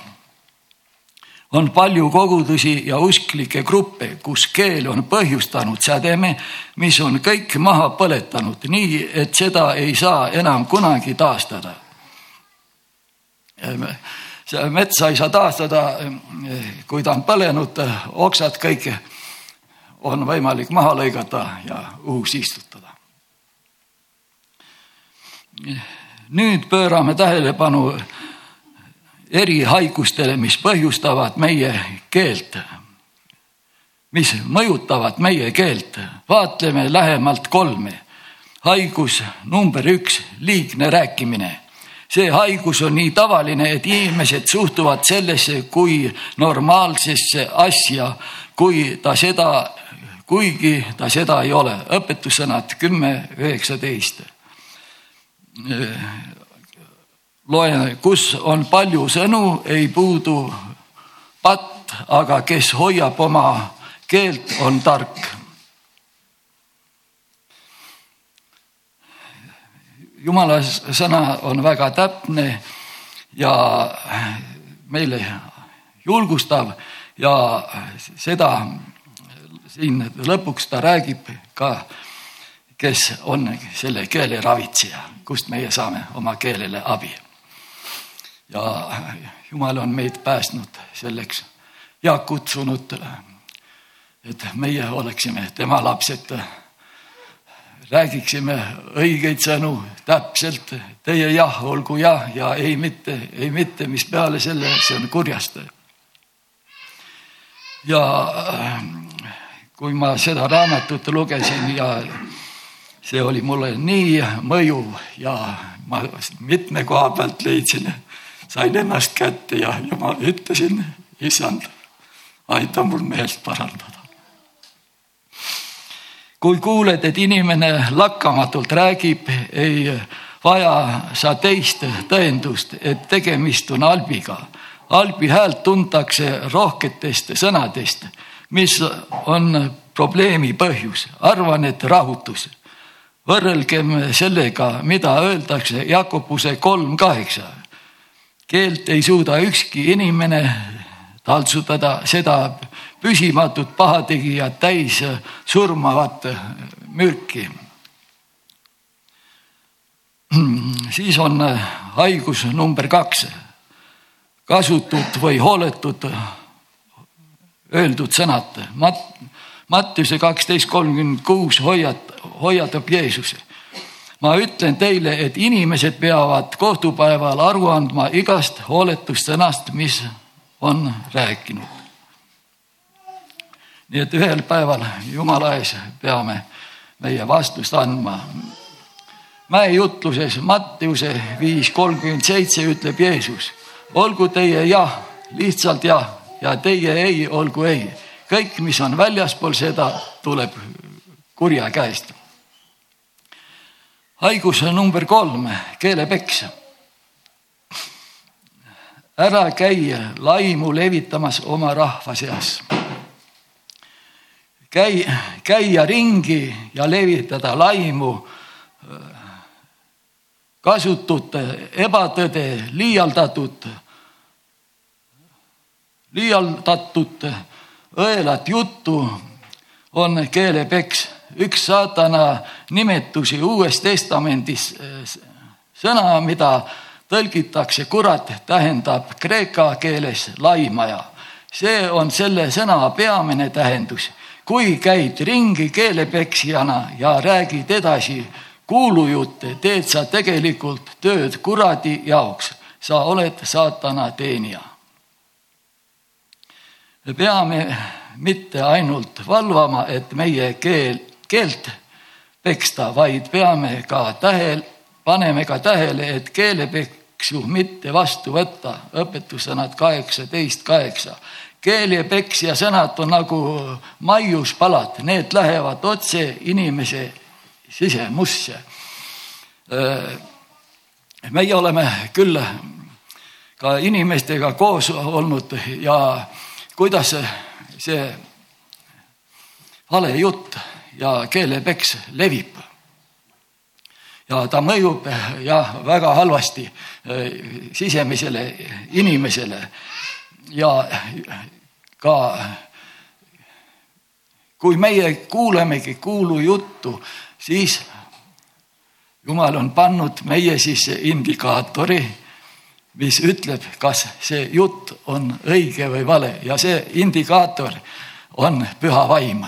on 1.53 1.71
palju 1.71 2.11
kogudusi 2.11 2.83
ja 2.87 2.99
usklikke 2.99 3.63
gruppe, 3.63 4.17
kus 4.23 4.47
keel 4.47 4.89
on 4.89 5.05
põhjustanud 5.05 5.81
sädeme, 5.81 6.37
mis 6.77 7.01
on 7.01 7.21
kõik 7.21 7.59
maha 7.59 7.91
põletanud, 7.91 8.69
nii 8.69 9.11
et 9.15 9.35
seda 9.35 9.75
ei 9.75 9.95
saa 9.95 10.29
enam 10.29 10.67
kunagi 10.67 11.15
taastada 11.15 11.75
seda 14.53 14.71
metsa 14.71 15.09
ei 15.09 15.17
saa 15.17 15.29
taastada, 15.29 15.83
kui 16.87 17.03
ta 17.03 17.15
on 17.17 17.25
põlenud, 17.25 17.79
oksad 18.13 18.59
kõik 18.61 18.91
on 20.05 20.27
võimalik 20.29 20.71
maha 20.75 20.93
lõigata 20.99 21.47
ja 21.69 21.79
uus 22.05 22.35
istutada. 22.35 22.93
nüüd 26.29 26.69
pöörame 26.69 27.15
tähelepanu 27.15 27.99
erihaigustele, 29.31 30.37
mis 30.37 30.57
põhjustavad 30.59 31.37
meie 31.37 31.73
keelt, 32.11 32.57
mis 34.11 34.35
mõjutavad 34.45 35.19
meie 35.19 35.51
keelt. 35.51 35.99
vaatleme 36.29 36.93
lähemalt 36.93 37.49
kolme. 37.49 38.01
haigus 38.61 39.23
number 39.45 39.87
üks, 39.87 40.23
liigne 40.41 40.91
rääkimine 40.91 41.62
see 42.15 42.31
haigus 42.31 42.83
on 42.83 42.95
nii 42.95 43.11
tavaline, 43.11 43.71
et 43.73 43.87
inimesed 43.87 44.47
suhtuvad 44.47 45.05
sellesse 45.05 45.63
kui 45.63 46.13
normaalsesse 46.37 47.49
asja, 47.55 48.13
kui 48.57 48.99
ta 49.03 49.17
seda, 49.17 49.71
kuigi 50.27 50.85
ta 50.97 51.09
seda 51.09 51.41
ei 51.43 51.53
ole. 51.53 51.77
õpetussõnad 51.89 52.77
kümme, 52.79 53.29
üheksateist. 53.39 54.23
loen, 57.49 57.97
kus 58.03 58.35
on 58.41 58.67
palju 58.67 59.09
sõnu, 59.09 59.63
ei 59.65 59.89
puudu 59.89 60.53
patt, 61.43 61.93
aga 62.09 62.43
kes 62.43 62.73
hoiab 62.73 63.21
oma 63.21 63.75
keelt, 64.09 64.57
on 64.61 64.81
tark 64.81 65.42
jumala 70.25 70.61
sõna 70.63 71.39
on 71.43 71.63
väga 71.63 71.91
täpne 71.91 72.63
ja 73.35 73.53
meile 74.91 75.25
julgustav 76.05 76.73
ja 77.19 77.35
seda 78.17 78.67
siin 79.69 80.03
lõpuks 80.27 80.69
ta 80.69 80.81
räägib 80.81 81.31
ka, 81.55 81.85
kes 82.77 83.13
on 83.23 83.49
selle 83.75 84.07
keele 84.07 84.41
ravitseja, 84.41 84.99
kust 85.25 85.49
meie 85.49 85.71
saame 85.71 86.05
oma 86.15 86.37
keelele 86.37 86.83
abi. 86.85 87.15
ja 88.49 88.91
Jumal 89.53 89.79
on 89.79 89.89
meid 89.89 90.19
päästnud 90.25 90.79
selleks 90.95 91.45
ja 92.03 92.19
kutsunud, 92.19 92.93
et 94.25 94.47
meie 94.55 94.89
oleksime 94.89 95.51
tema 95.55 95.85
lapsed 95.85 96.39
räägiksime 97.93 98.57
õigeid 98.97 99.43
sõnu 99.43 99.75
täpselt. 100.07 100.75
Teie 101.05 101.29
jah, 101.35 101.63
olgu 101.65 101.99
jah 102.01 102.31
ja 102.35 102.55
ei 102.55 102.77
mitte, 102.77 103.19
ei 103.33 103.51
mitte, 103.51 103.87
mis 103.87 104.05
peale 104.09 104.41
selle, 104.41 104.71
see 104.81 104.97
on 104.97 105.09
kurjastaja. 105.13 105.71
ja 107.85 108.01
äh, 108.55 108.83
kui 109.77 109.95
ma 109.95 110.17
seda 110.17 110.47
raamatut 110.49 111.09
lugesin 111.09 111.77
ja 111.77 112.03
see 113.03 113.23
oli 113.23 113.43
mulle 113.43 113.73
nii 113.77 114.21
mõjuv 114.47 114.93
ja 115.19 115.35
ma 115.87 116.05
mitme 116.41 116.85
koha 116.85 117.11
pealt 117.11 117.43
leidsin, 117.43 117.91
sain 118.49 118.77
ennast 118.77 119.19
kätte 119.19 119.59
ja, 119.59 119.75
ja 119.91 119.99
ma 119.99 120.15
ütlesin, 120.21 120.85
issand, 121.21 121.67
aita 122.49 122.87
mul 122.87 123.03
meelt 123.03 123.43
parandada 123.45 124.02
kui 126.43 126.59
kuuled, 126.59 127.05
et 127.05 127.19
inimene 127.19 127.71
lakkamatult 127.95 128.73
räägib, 128.73 129.29
ei 129.53 129.93
vaja 130.45 131.01
sa 131.15 131.37
teist 131.39 131.85
tõendust, 132.11 132.75
et 132.81 133.07
tegemist 133.09 133.71
on 133.71 133.83
albiga. 133.83 134.37
albi 134.91 135.29
häält 135.29 135.63
tuntakse 135.63 136.41
rohketest 136.53 137.31
sõnadest, 137.35 138.05
mis 138.51 138.83
on 139.27 139.71
probleemi 139.95 140.53
põhjus. 140.53 141.07
arvan, 141.21 141.65
et 141.65 141.85
rahutus. 141.85 142.49
võrrelgem 143.29 144.13
sellega, 144.13 144.81
mida 144.83 145.21
öeldakse 145.21 145.85
Jakobuse 145.85 146.57
kolm 146.57 146.97
kaheksa. 146.97 147.43
keelt 148.47 148.89
ei 148.89 149.03
suuda 149.03 149.39
ükski 149.39 149.93
inimene 149.93 150.55
taltsutada, 151.25 152.01
seda 152.05 152.51
püsimatut 153.03 153.77
pahategijat 153.77 154.61
täis 154.61 155.03
surmavat 155.45 156.27
mürki. 156.89 157.49
siis 160.97 161.19
on 161.19 161.43
haigus 161.97 162.45
number 162.53 162.89
kaks, 162.89 163.27
kasutud 164.45 165.19
või 165.21 165.39
hooletud 165.39 166.07
öeldud 167.75 168.13
sõnad. 168.13 168.59
Mat-, 168.75 169.21
Mattiuse 169.69 170.19
kaksteist 170.19 170.69
kolmkümmend 170.71 171.23
kuus 171.25 171.61
hoiat-, 171.61 172.15
hoiatab 172.41 172.91
Jeesuse. 172.91 173.37
ma 174.23 174.37
ütlen 174.39 174.77
teile, 174.77 175.17
et 175.19 175.37
inimesed 175.37 175.97
peavad 175.99 176.55
kohtupäeval 176.59 177.41
aru 177.41 177.67
andma 177.67 178.07
igast 178.13 178.61
hooletust 178.69 179.27
sõnast, 179.27 179.73
mis 179.73 180.05
on 180.61 180.95
rääkinud. 181.15 181.82
Nii 183.93 184.01
et 184.01 184.15
ühel 184.15 184.41
päeval 184.49 184.85
Jumala 185.13 185.55
ees 185.59 185.75
peame 186.01 186.39
meie 186.99 187.29
vastust 187.29 187.75
andma. 187.75 188.21
mäejutluses 189.49 190.41
Mattiuse 190.41 191.13
viis 191.41 191.71
kolmkümmend 191.71 192.25
seitse 192.25 192.65
ütleb 192.65 193.01
Jeesus, 193.01 193.53
olgu 193.95 194.29
teie 194.29 194.65
jah, 194.65 194.99
lihtsalt 195.37 195.85
jah 195.85 196.09
ja 196.41 196.57
teie 196.57 196.95
ei 197.05 197.29
olgu 197.29 197.65
ei. 197.65 197.91
kõik, 198.33 198.61
mis 198.61 198.81
on 198.81 198.97
väljaspool 198.97 199.53
seda, 199.53 199.91
tuleb 200.23 200.57
kurja 201.35 201.71
käest. 201.71 202.13
haigus 204.17 204.63
number 204.63 205.05
kolm, 205.05 205.49
keelepeks. 205.79 206.45
ära 209.19 209.51
käi 209.51 209.97
laimu 210.19 210.75
levitamas 210.75 211.43
oma 211.45 211.75
rahva 211.75 212.15
seas 212.15 212.63
käi, 214.73 215.07
käia 215.45 215.87
ringi 215.87 216.55
ja 216.75 216.91
levitada 216.91 217.53
laimu, 217.59 218.29
kasutut 220.61 221.35
ebatõde, 221.77 222.45
liialdatud, 222.73 223.67
liialdatud 226.13 227.27
õelat 227.97 228.49
juttu 228.49 228.97
on 229.93 230.29
keelepeks. 230.31 231.09
üks 231.41 231.67
saatana 231.67 232.39
nimetusi 232.71 233.43
Uues 233.43 233.81
Testamendis 233.81 234.75
sõna, 235.75 236.21
mida 236.21 236.63
tõlgitakse 237.09 237.85
kurat, 237.85 238.33
tähendab 238.47 239.15
kreeka 239.21 239.77
keeles 239.77 240.31
laimaja. 240.39 241.05
see 241.53 241.91
on 241.91 242.11
selle 242.11 242.51
sõna 242.51 242.91
peamine 242.97 243.51
tähendus 243.51 244.11
kui 244.45 244.77
käid 244.77 245.21
ringi 245.21 245.71
keelepeksjana 245.71 246.89
ja 246.99 247.21
räägid 247.21 247.71
edasi 247.71 248.27
kuulujutte, 248.67 249.55
teed 249.61 249.85
sa 249.85 250.05
tegelikult 250.05 250.97
tööd 251.01 251.39
kuradi 251.43 252.03
jaoks. 252.07 252.55
sa 252.81 253.05
oled 253.05 253.39
saatana 253.43 254.11
teenija. 254.11 254.61
me 257.05 257.15
peame 257.15 257.77
mitte 258.17 258.63
ainult 258.63 259.27
valvama, 259.27 259.87
et 259.89 260.13
meie 260.13 260.55
keel, 260.55 260.99
keelt 261.29 261.71
peksta, 262.43 262.95
vaid 262.95 263.31
peame 263.31 263.85
ka 263.89 264.13
tähele, 264.21 264.63
paneme 265.05 265.45
ka 265.45 265.59
tähele, 265.59 266.17
et 266.17 266.31
keelepeksu 266.31 267.43
mitte 267.47 267.93
vastu 267.93 268.33
võtta. 268.33 268.75
õpetussõnad 268.93 269.75
kaheksateist 269.77 270.63
kaheksa 270.63 271.17
keel 271.63 271.93
ja 271.95 272.05
peks 272.05 272.43
ja 272.43 272.55
sõnad 272.59 272.99
on 272.99 273.13
nagu 273.13 273.39
maiuspalad, 274.03 274.99
need 275.07 275.33
lähevad 275.35 275.85
otse 275.85 276.25
inimese 276.41 277.13
sisemusse. 277.71 278.59
meie 281.31 281.55
oleme 281.55 281.87
küll 282.13 282.41
ka 283.57 283.77
inimestega 283.79 284.53
koos 284.53 284.91
olnud 284.91 285.55
ja 285.81 286.27
kuidas 286.77 287.15
see 287.79 288.15
vale 289.91 290.17
jutt 290.17 290.59
ja 290.99 291.27
keelepeks 291.31 291.97
levib. 292.13 292.57
ja 294.29 294.47
ta 294.49 294.61
mõjub 294.61 295.07
jah, 295.45 295.77
väga 295.87 296.15
halvasti 296.15 296.71
sisemisele 297.73 298.57
inimesele 298.91 299.69
ja 300.53 300.89
ka 301.97 302.39
kui 304.59 304.77
meie 304.77 305.15
kuulemegi 305.15 305.95
kuulujuttu, 305.95 307.03
siis 307.39 307.83
Jumal 309.27 309.55
on 309.55 309.71
pannud 309.71 310.25
meie 310.25 310.59
sisse 310.59 310.97
indikaatori, 311.03 312.01
mis 312.99 313.21
ütleb, 313.23 313.63
kas 313.79 314.09
see 314.21 314.49
jutt 314.53 314.91
on 315.07 315.29
õige 315.47 315.87
või 315.91 316.03
vale 316.07 316.33
ja 316.43 316.57
see 316.59 316.81
indikaator 316.99 317.77
on 318.43 318.67
püha 318.81 319.05
vaim. 319.09 319.45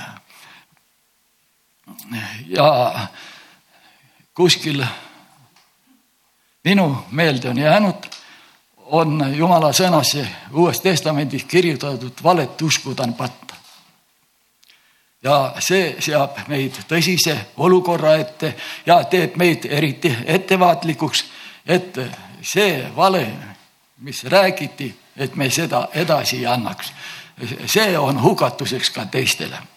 ja 2.46 2.68
kuskil 4.34 4.84
minu 6.64 6.86
meelde 7.10 7.48
on 7.48 7.58
jäänud 7.58 8.06
on 8.86 9.36
Jumala 9.36 9.72
sõnas 9.72 10.16
Uues 10.52 10.80
Testamendis 10.80 11.44
kirjutatud 11.44 12.22
valet 12.22 12.62
uskuda 12.62 13.02
on 13.02 13.14
patt. 13.14 13.52
ja 15.22 15.54
see 15.58 15.96
seab 16.04 16.36
meid 16.48 16.76
tõsise 16.88 17.36
olukorra 17.56 18.16
ette 18.16 18.54
ja 18.86 19.04
teeb 19.04 19.36
meid 19.36 19.64
eriti 19.64 20.12
ettevaatlikuks, 20.26 21.24
et 21.66 21.98
see 22.42 22.84
vale, 22.96 23.26
mis 23.98 24.24
räägiti, 24.24 24.94
et 25.16 25.36
me 25.36 25.50
seda 25.50 25.88
edasi 25.94 26.36
ei 26.36 26.46
annaks. 26.46 26.92
see 27.66 27.98
on 27.98 28.22
hukatuseks 28.22 28.90
ka 28.90 29.06
teistele 29.06 29.73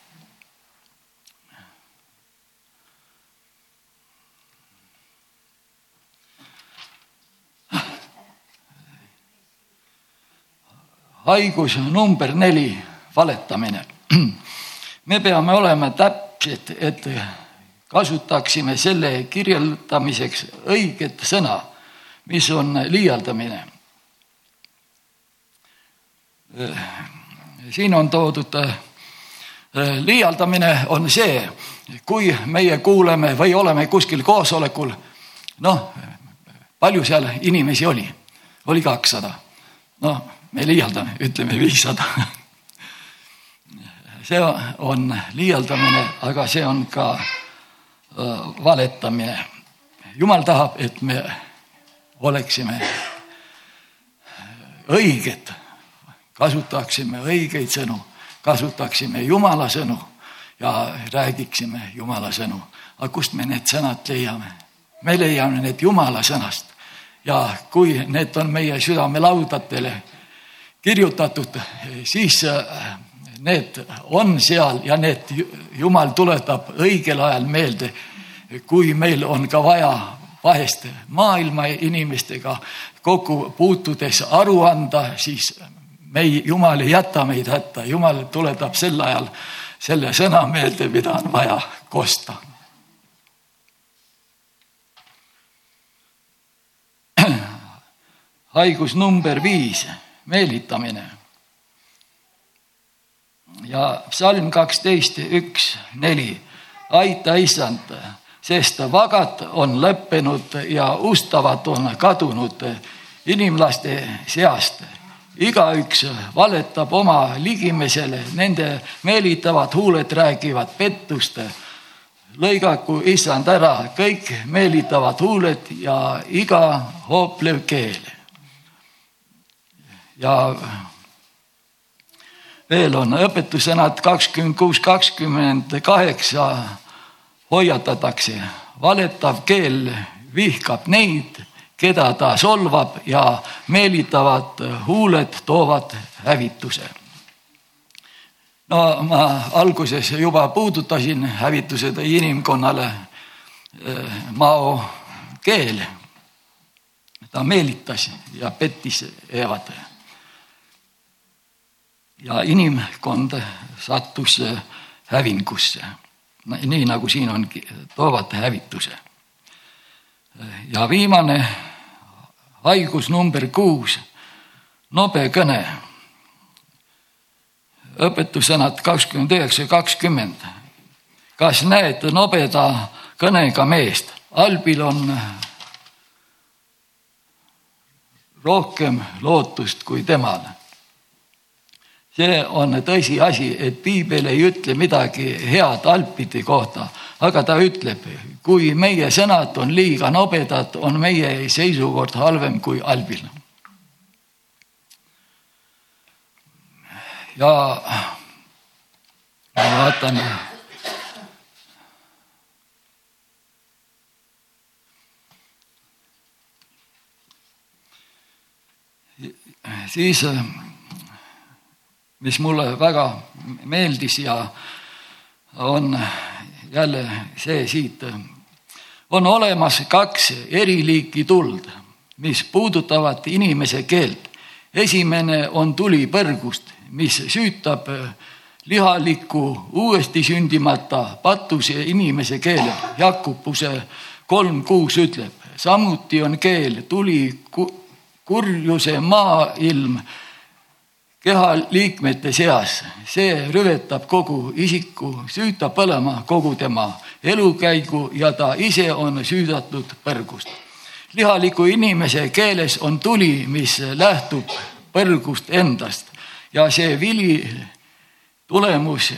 haigus 11.28 11.78
number 11.78 12.36
neli, 12.36 12.78
valetamine. 13.16 13.86
me 15.06 15.20
peame 15.20 15.54
olema 15.54 15.90
täpsed, 15.90 16.78
et 16.80 17.08
kasutaksime 17.88 18.78
selle 18.78 19.24
kirjeldamiseks 19.30 20.46
õiget 20.72 21.24
sõna, 21.24 21.60
mis 22.32 22.50
on 22.52 22.80
liialdamine. 22.88 23.64
siin 27.72 27.94
on 27.94 28.10
toodud, 28.10 28.56
liialdamine 30.04 30.86
on 30.88 31.10
see, 31.10 31.50
kui 32.06 32.36
meie 32.46 32.78
kuuleme 32.78 33.36
või 33.38 33.54
oleme 33.56 33.88
kuskil 33.88 34.24
koosolekul, 34.24 34.92
noh, 35.60 35.94
palju 36.80 37.04
seal 37.04 37.30
inimesi 37.42 37.86
oli, 37.86 38.08
oli 38.68 38.82
kakssada, 38.82 39.32
noh 40.02 40.37
me 40.52 40.68
liialdame, 40.68 41.18
ütleme 41.20 41.60
viissada. 41.60 42.04
see 44.24 44.40
on 44.78 45.16
liialdamine, 45.34 46.06
aga 46.22 46.48
see 46.48 46.66
on 46.66 46.86
ka 46.86 47.20
valetamine. 48.64 49.46
jumal 50.16 50.44
tahab, 50.44 50.76
et 50.78 51.02
me 51.02 51.24
oleksime 52.20 52.82
õiged, 54.90 55.52
kasutaksime 56.34 57.22
õigeid 57.22 57.70
sõnu, 57.70 58.00
kasutaksime 58.42 59.22
Jumala 59.22 59.70
sõnu 59.70 59.98
ja 60.60 60.96
räägiksime 61.14 61.92
Jumala 61.96 62.32
sõnu. 62.32 62.62
aga 62.98 63.10
kust 63.14 63.34
me 63.34 63.46
need 63.46 63.68
sõnad 63.68 64.08
leiame? 64.08 64.52
me 65.04 65.18
leiame 65.18 65.62
need 65.62 65.82
Jumala 65.82 66.24
sõnast 66.24 66.66
ja 67.26 67.50
kui 67.72 68.06
need 68.08 68.38
on 68.38 68.52
meie 68.52 68.80
südamelaudadele 68.82 69.92
kirjutatud, 70.82 71.60
siis 72.04 72.44
äh, 72.44 72.98
need 73.40 73.86
on 74.04 74.40
seal 74.42 74.80
ja 74.84 74.98
need 74.98 75.20
Jumal 75.78 76.10
tuletab 76.16 76.70
õigel 76.80 77.20
ajal 77.22 77.46
meelde, 77.46 77.94
kui 78.66 78.94
meil 78.94 79.24
on 79.26 79.48
ka 79.50 79.64
vaja 79.64 80.18
vahest 80.44 80.88
maailma 81.08 81.66
inimestega 81.66 82.58
kokku 83.02 83.54
puutudes 83.58 84.24
aru 84.32 84.62
anda, 84.64 85.18
siis 85.18 85.60
me 86.00 86.22
ei, 86.22 86.44
Jumal 86.46 86.80
ei 86.80 86.92
jäta 86.92 87.26
meid 87.26 87.48
hätta, 87.48 87.86
Jumal 87.86 88.24
tuletab 88.32 88.74
sel 88.76 89.02
ajal 89.02 89.28
selle 89.80 90.14
sõna 90.14 90.48
meelde, 90.50 90.88
mida 90.90 91.12
on 91.20 91.32
vaja 91.32 91.60
kosta. 91.90 92.34
haigus 98.58 98.96
number 98.96 99.44
viis 99.44 99.88
meelitamine. 100.28 101.04
ja 103.64 104.04
psalm 104.10 104.52
kaksteist, 104.52 105.18
üks, 105.18 105.78
neli, 105.96 106.42
aita 106.90 107.36
issand, 107.36 107.96
sest 108.42 108.80
vagad 108.92 109.42
on 109.52 109.80
lõppenud 109.82 110.60
ja 110.70 110.94
ustavad 110.96 111.68
on 111.68 111.90
kadunud 111.98 112.64
inimlaste 113.26 114.04
seast. 114.28 114.84
igaüks 115.38 116.06
valetab 116.36 116.94
oma 116.94 117.36
ligimesele, 117.38 118.20
nende 118.34 118.82
meelitavad 119.04 119.74
huuled 119.74 120.12
räägivad 120.12 120.68
pettust. 120.78 121.40
lõigaku 122.38 123.02
issand 123.06 123.48
ära 123.48 123.90
kõik 123.98 124.46
meelitavad 124.46 125.20
huuled 125.20 125.72
ja 125.80 126.22
iga 126.30 126.82
hooplev 127.10 127.66
keel. 127.66 128.17
Ja 130.18 130.56
veel 132.70 132.96
on 132.96 133.14
õpetussõnad 133.14 134.02
kakskümmend 134.04 134.58
kuus, 134.58 134.80
kakskümmend 134.80 135.80
kaheksa 135.82 136.64
hoiatatakse, 137.52 138.42
valetav 138.82 139.44
keel 139.46 139.92
vihkab 140.36 140.88
neid 140.88 141.42
keda 141.78 142.14
ta 142.14 142.38
solvab 142.38 142.98
ja 143.06 143.42
meelitavad 143.68 144.62
huuled 144.88 145.42
toovad 145.46 145.92
hävituse. 146.26 146.90
no 148.70 149.04
ma 149.04 149.42
alguses 149.54 150.12
juba 150.12 150.48
puudutasin 150.48 151.26
hävituse 151.26 151.92
tõi 151.92 152.18
inimkonnale 152.18 152.86
eh, 153.86 153.96
Mao 154.32 154.86
keel. 155.42 155.82
ta 157.32 157.44
meelitas 157.44 158.12
ja 158.34 158.52
pettis 158.52 159.06
Eevat. 159.30 159.72
Ja 162.24 162.42
inimkond 162.42 163.42
sattus 163.80 164.42
hävingusse. 165.06 165.86
nii 166.66 166.86
nagu 166.86 167.10
siin 167.10 167.30
on, 167.30 167.50
toovad 167.96 168.34
hävituse. 168.34 168.98
ja 170.74 170.90
viimane 170.90 171.48
haigus 172.64 173.10
number 173.10 173.48
kuus, 173.48 174.00
nobe 174.90 175.30
kõne. 175.30 175.66
õpetussõnad 177.98 178.82
kakskümmend 178.84 179.32
üheksa 179.32 179.62
ja 179.62 179.68
kakskümmend. 179.68 180.36
kas 181.36 181.64
näed 181.64 182.04
nobeda 182.12 182.88
kõnega 183.18 183.66
meest, 183.66 184.14
albil 184.32 184.82
on 184.82 185.20
rohkem 188.44 189.02
lootust 189.22 189.84
kui 189.84 190.04
temal. 190.04 190.57
See 192.18 192.40
on 192.50 192.74
tõsiasi, 192.82 193.52
et 193.60 193.82
piibel 193.84 194.26
ei 194.26 194.48
ütle 194.50 194.74
midagi 194.74 195.36
head 195.38 195.86
alpide 195.86 196.42
kohta 196.44 196.90
aga 197.20 197.44
ta 197.44 197.58
ütleb, 197.62 198.04
kui 198.46 198.74
meie 198.78 199.10
sõnad 199.14 199.58
on 199.58 199.74
liiga 199.74 200.12
nobedad, 200.14 200.76
on 200.78 201.00
meie 201.02 201.50
seisukord 201.50 202.18
halvem 202.18 202.60
kui 202.62 202.82
albil. 202.82 203.26
ja 207.38 207.50
ma 209.56 209.64
vaatan. 209.78 210.18
siis, 219.88 220.26
mis 222.20 222.40
mulle 222.40 222.80
väga 222.80 223.20
meeldis 223.66 224.20
ja 224.20 224.48
on 225.56 226.00
jälle 226.72 227.06
see 227.36 227.68
siit. 227.68 228.04
on 229.10 229.28
olemas 229.28 229.84
kaks 229.88 230.34
eri 230.50 230.86
liiki 230.86 231.24
tuld, 231.24 231.66
mis 232.18 232.44
puudutavad 232.44 233.18
inimese 233.26 233.84
keelt. 233.84 234.30
esimene 234.74 235.50
on 235.50 235.74
tuli 235.76 236.08
põrgust, 236.08 236.64
mis 236.90 237.24
süütab 237.28 237.88
lihaliku 238.66 239.68
uuesti 239.72 240.24
sündimata 240.24 241.18
patuse 241.24 241.84
inimese 241.84 242.40
keele. 242.40 242.74
Jakubuse 242.98 243.82
kolm 244.28 244.64
kuus 244.64 244.98
ütleb, 244.98 245.32
samuti 245.56 246.22
on 246.24 246.38
keel 246.40 246.82
tuli 246.90 247.40
kurjuse 248.26 249.00
maailm 249.00 250.00
kehaliikmete 251.28 252.32
seas, 252.32 252.84
see 253.06 253.50
rüvetab 253.52 254.06
kogu 254.08 254.54
isiku, 254.56 255.10
süütab 255.28 255.74
põlema 255.76 256.22
kogu 256.26 256.54
tema 256.56 256.86
elukäigu 257.24 258.10
ja 258.16 258.32
ta 258.32 258.54
ise 258.58 258.94
on 258.94 259.20
süüdatud 259.26 259.92
põrgust. 260.06 260.48
lihaliku 261.14 261.66
inimese 261.66 262.30
keeles 262.30 262.78
on 262.78 263.00
tuli, 263.00 263.44
mis 263.48 263.80
lähtub 263.94 264.48
põrgust 264.94 265.50
endast. 265.50 266.08
Ja 266.54 266.72
see 266.72 267.00
vili 267.00 267.44
tulemus 268.48 269.14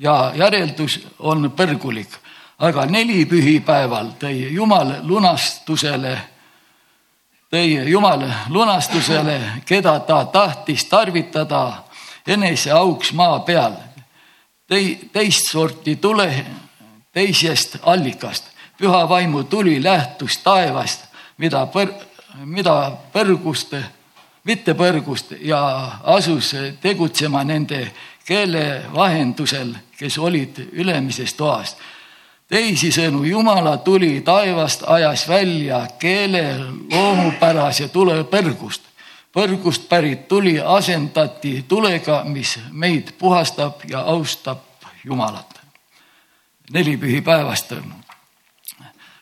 ja 0.00 0.32
järeldus 0.34 1.00
on 1.18 1.50
põrgulik, 1.50 2.10
aga 2.58 2.86
nelipühipäeval 2.86 4.14
tõi 4.20 4.52
Jumal 4.54 4.94
lunastusele 5.02 6.18
tõi 7.50 7.90
Jumal 7.90 8.24
lunastusele, 8.48 9.40
keda 9.64 10.00
ta 10.00 10.24
tahtis 10.24 10.84
tarvitada 10.84 11.84
enese 12.26 12.70
auks 12.70 13.12
maa 13.12 13.40
peal. 13.40 13.72
tõi 14.68 15.08
teist 15.12 15.50
sorti 15.50 15.96
tule 15.96 16.46
teisest 17.12 17.78
allikast. 17.82 18.44
püha 18.78 19.08
vaimu 19.08 19.44
tuli 19.44 19.82
lähtus 19.82 20.38
taevast, 20.38 21.04
mida 21.38 21.66
põr-, 21.66 21.94
mida 22.44 22.92
põrgust, 23.12 23.74
mitte 24.44 24.74
põrgust 24.74 25.32
ja 25.40 25.92
asus 26.02 26.54
tegutsema 26.80 27.44
nende 27.44 27.92
keele 28.24 28.84
vahendusel, 28.94 29.74
kes 29.98 30.18
olid 30.18 30.68
ülemises 30.72 31.34
toas 31.34 31.76
teisisõnu, 32.48 33.24
Jumala 33.24 33.76
tuli 33.76 34.20
taevast 34.20 34.82
ajas 34.86 35.28
välja 35.28 35.86
keele 35.98 36.56
loomupärase 36.92 37.88
tule 37.88 38.24
põrgust. 38.24 38.82
põrgust 39.32 39.88
pärit 39.88 40.28
tuli 40.28 40.60
asendati 40.60 41.64
tulega, 41.68 42.24
mis 42.24 42.58
meid 42.70 43.12
puhastab 43.18 43.84
ja 43.88 44.00
austab 44.00 44.58
Jumalat. 45.04 45.60
neli 46.72 46.96
pühipäevast. 46.96 47.72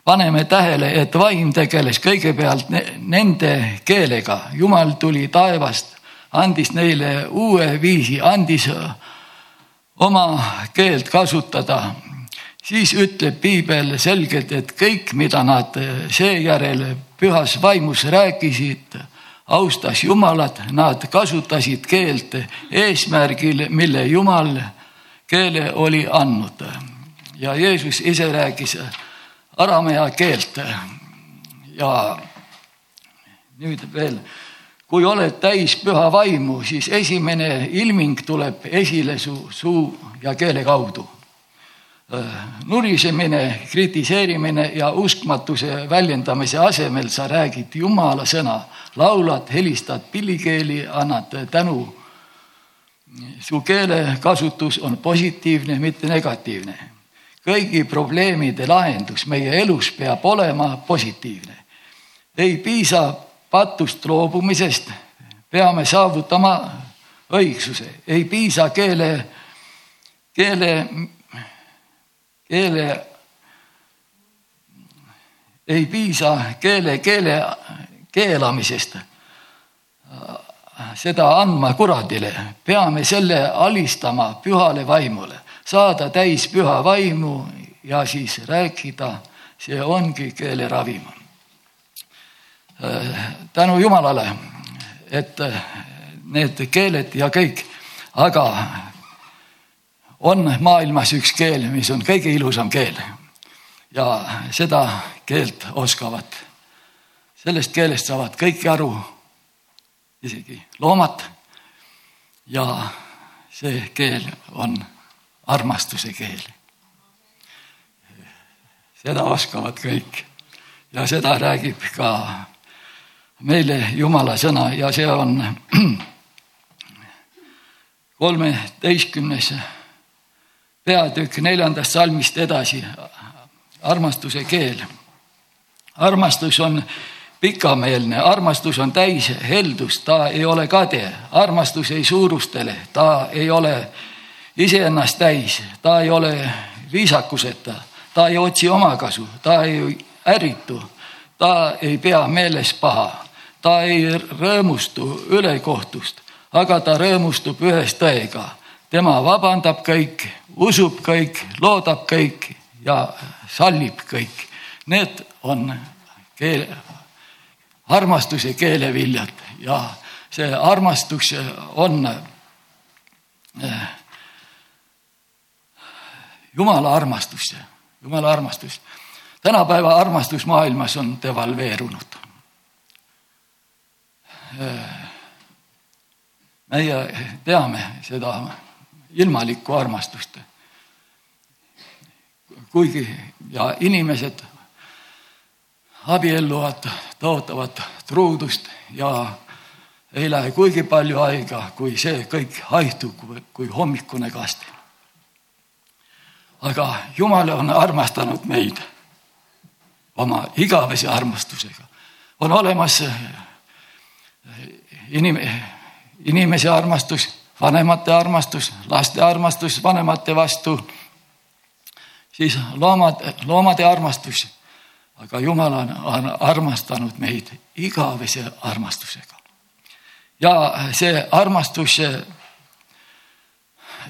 paneme 0.04 0.44
tähele, 0.44 1.00
et 1.00 1.14
vaim 1.18 1.52
tegeles 1.52 1.98
kõigepealt 1.98 2.66
nende 2.98 3.80
keelega, 3.84 4.40
Jumal 4.52 4.90
tuli 4.90 5.28
taevast, 5.28 5.96
andis 6.32 6.72
neile 6.72 7.26
uue 7.30 7.82
viisi, 7.82 8.20
andis 8.20 8.70
oma 9.98 10.42
keelt 10.74 11.08
kasutada 11.08 11.94
siis 12.68 12.94
ütleb 12.94 13.38
piibel 13.40 13.94
selgelt, 13.98 14.52
et 14.52 14.72
kõik, 14.78 15.12
mida 15.14 15.42
nad 15.46 15.76
seejärel 16.10 16.86
pühas 17.18 17.58
vaimus 17.62 18.04
rääkisid, 18.10 18.98
austas 19.46 20.02
Jumalat, 20.04 20.64
nad 20.74 21.06
kasutasid 21.10 21.86
keelt 21.86 22.34
eesmärgil, 22.70 23.68
mille 23.70 24.06
Jumal 24.06 24.56
keele 25.26 25.72
oli 25.72 26.06
andnud. 26.10 26.66
ja 27.38 27.54
Jeesus 27.54 28.00
ise 28.00 28.32
rääkis 28.32 28.78
aramea 29.56 30.10
keelt. 30.10 30.58
ja 31.74 32.18
nüüd 33.58 33.80
veel, 33.92 34.18
kui 34.86 35.04
oled 35.04 35.38
täis 35.40 35.76
püha 35.76 36.12
vaimu, 36.12 36.62
siis 36.62 36.88
esimene 36.88 37.68
ilming 37.72 38.26
tuleb 38.26 38.64
esile 38.64 39.18
su 39.18 39.48
suu 39.50 39.98
ja 40.22 40.34
keele 40.34 40.64
kaudu 40.64 41.15
nurisemine, 42.66 43.60
kritiseerimine 43.70 44.70
ja 44.74 44.90
uskmatuse 44.90 45.90
väljendamise 45.90 46.58
asemel 46.58 47.08
sa 47.08 47.28
räägid 47.28 47.74
Jumala 47.74 48.24
sõna, 48.24 48.60
laulad, 48.96 49.50
helistad 49.52 50.00
pillikeeli, 50.12 50.86
annad 50.90 51.46
tänu. 51.50 51.96
su 53.40 53.60
keelekasutus 53.60 54.78
on 54.78 54.96
positiivne, 54.96 55.78
mitte 55.78 56.06
negatiivne. 56.06 56.78
kõigi 57.46 57.84
probleemide 57.84 58.66
lahendus 58.66 59.26
meie 59.26 59.60
elus 59.62 59.90
peab 59.90 60.24
olema 60.24 60.76
positiivne. 60.76 61.56
ei 62.38 62.56
piisa 62.56 63.14
patust 63.50 64.04
loobumisest, 64.04 64.90
peame 65.50 65.84
saavutama 65.84 66.72
õigsuse, 67.32 67.88
ei 68.06 68.24
piisa 68.24 68.70
keele, 68.70 69.26
keele 70.32 70.86
keele, 72.48 73.06
ei 75.68 75.86
piisa 75.86 76.40
keele, 76.60 76.98
keele 76.98 77.42
keelamisest, 78.12 78.96
seda 80.94 81.28
andma 81.40 81.74
kuradile, 81.74 82.32
peame 82.64 83.04
selle 83.04 83.40
alistama 83.50 84.34
pühale 84.42 84.86
vaimule, 84.86 85.40
saada 85.64 86.10
täis 86.10 86.48
püha 86.48 86.84
vaimu 86.84 87.34
ja 87.84 88.04
siis 88.06 88.40
rääkida, 88.48 89.10
see 89.58 89.82
ongi 89.82 90.32
keele 90.32 90.68
ravim. 90.68 91.02
tänu 93.52 93.78
Jumalale, 93.78 94.32
et 95.10 95.38
need 96.24 96.66
keeled 96.70 97.14
ja 97.14 97.28
kõik, 97.28 97.64
aga 98.14 98.44
on 100.20 100.56
maailmas 100.60 101.12
üks 101.12 101.32
keel, 101.36 101.68
mis 101.70 101.90
on 101.90 102.02
kõige 102.04 102.32
ilusam 102.32 102.70
keel 102.70 102.96
ja 103.94 104.24
seda 104.50 104.88
keelt 105.26 105.66
oskavad. 105.72 106.24
sellest 107.34 107.72
keelest 107.72 108.06
saavad 108.06 108.36
kõik 108.36 108.64
aru, 108.70 108.90
isegi 110.22 110.62
loomad. 110.78 111.22
ja 112.46 112.90
see 113.50 113.90
keel 113.94 114.24
on 114.52 114.76
armastuse 115.46 116.12
keel. 116.12 116.42
seda 119.02 119.22
oskavad 119.22 119.78
kõik 119.78 120.24
ja 120.92 121.06
seda 121.06 121.38
räägib 121.38 121.80
ka 121.96 122.10
meile 123.40 123.90
Jumala 123.94 124.36
sõna 124.36 124.72
ja 124.74 124.92
see 124.92 125.06
on 125.06 125.56
kolmeteistkümnes 128.22 129.52
peatükk 130.86 131.38
neljandast 131.42 131.92
salmist 131.92 132.38
edasi. 132.38 132.84
armastuse 133.82 134.44
keel. 134.44 134.78
armastus 135.96 136.60
on 136.60 136.82
pikameelne, 137.40 138.18
armastus 138.18 138.78
on 138.78 138.92
täis 138.92 139.32
heldust, 139.48 140.04
ta 140.04 140.28
ei 140.28 140.44
ole 140.44 140.66
kade, 140.68 141.12
armastus 141.32 141.90
ei 141.90 142.04
suurustele, 142.04 142.76
ta 142.92 143.28
ei 143.32 143.50
ole 143.50 143.88
iseennast 144.56 145.18
täis, 145.18 145.62
ta 145.82 146.00
ei 146.00 146.10
ole 146.10 146.50
viisakuseta, 146.92 147.74
ta 148.14 148.28
ei 148.28 148.38
otsi 148.38 148.68
omakasu, 148.68 149.28
ta 149.42 149.62
ei 149.62 149.98
ärritu, 150.26 150.82
ta 151.38 151.74
ei 151.82 151.98
pea 151.98 152.28
meeles 152.28 152.74
paha, 152.74 153.24
ta 153.62 153.82
ei 153.82 154.18
rõõmustu 154.18 155.26
ülekohtust, 155.28 156.20
aga 156.52 156.80
ta 156.80 156.98
rõõmustub 156.98 157.60
ühes 157.60 157.94
tõega. 157.94 158.48
Tema 158.96 159.18
vabandab 159.20 159.82
kõik, 159.84 160.22
usub 160.56 161.02
kõik, 161.04 161.36
loodab 161.60 162.06
kõik 162.08 162.48
ja 162.80 163.10
sallib 163.52 164.00
kõik. 164.08 164.46
Need 164.88 165.20
on 165.44 165.68
keel, 166.38 166.64
armastuse 167.92 168.54
keeleviljad 168.56 169.44
ja 169.60 169.82
see 170.32 170.48
armastus 170.48 171.34
on 171.76 172.08
äh, 172.08 173.86
Jumala 176.56 176.96
armastus, 176.96 177.52
Jumala 178.02 178.32
armastus. 178.32 178.80
tänapäeva 179.42 179.96
armastus 180.00 180.46
maailmas 180.46 180.96
on 180.96 181.18
devalveerunud. 181.22 182.16
meie 186.70 186.96
teame 187.44 187.80
seda 188.02 188.40
ilmalikku 189.16 189.74
armastust. 189.74 190.38
kuigi 192.70 193.08
ja 193.50 193.74
inimesed 193.80 194.42
abielluvad, 196.06 196.88
tõotavad 197.20 197.82
truudust 198.06 198.68
ja 198.92 199.32
ei 200.12 200.30
lähe 200.30 200.50
kuigi 200.52 200.82
palju 200.82 201.20
aega, 201.20 201.70
kui 201.76 201.96
see 201.96 202.28
kõik 202.30 202.60
haihtub 202.70 203.26
kui 203.52 203.66
hommikune 203.66 204.30
kaste 204.30 204.76
aga 206.62 206.96
Jumal 207.16 207.48
on 207.48 207.70
armastanud 207.70 208.44
meid 208.44 208.76
oma 210.16 210.46
igavese 210.56 211.08
armastusega. 211.08 211.84
on 212.40 212.52
olemas 212.52 213.04
inim-, 215.08 215.40
inimese 216.24 216.68
armastus, 216.68 217.35
vanemate 217.60 218.12
armastus, 218.12 218.72
laste 218.90 219.22
armastus 219.22 219.82
vanemate 219.82 220.34
vastu, 220.36 220.78
siis 222.32 222.58
loomad, 222.74 223.14
loomade 223.44 223.84
armastus. 223.84 224.48
aga 225.16 225.40
Jumal 225.40 225.72
on, 225.72 225.96
on 226.04 226.36
armastanud 226.40 227.18
meid 227.18 227.48
igavese 227.76 228.44
armastusega. 228.60 229.36
ja 230.40 230.72
see 230.92 231.28
armastus 231.32 232.00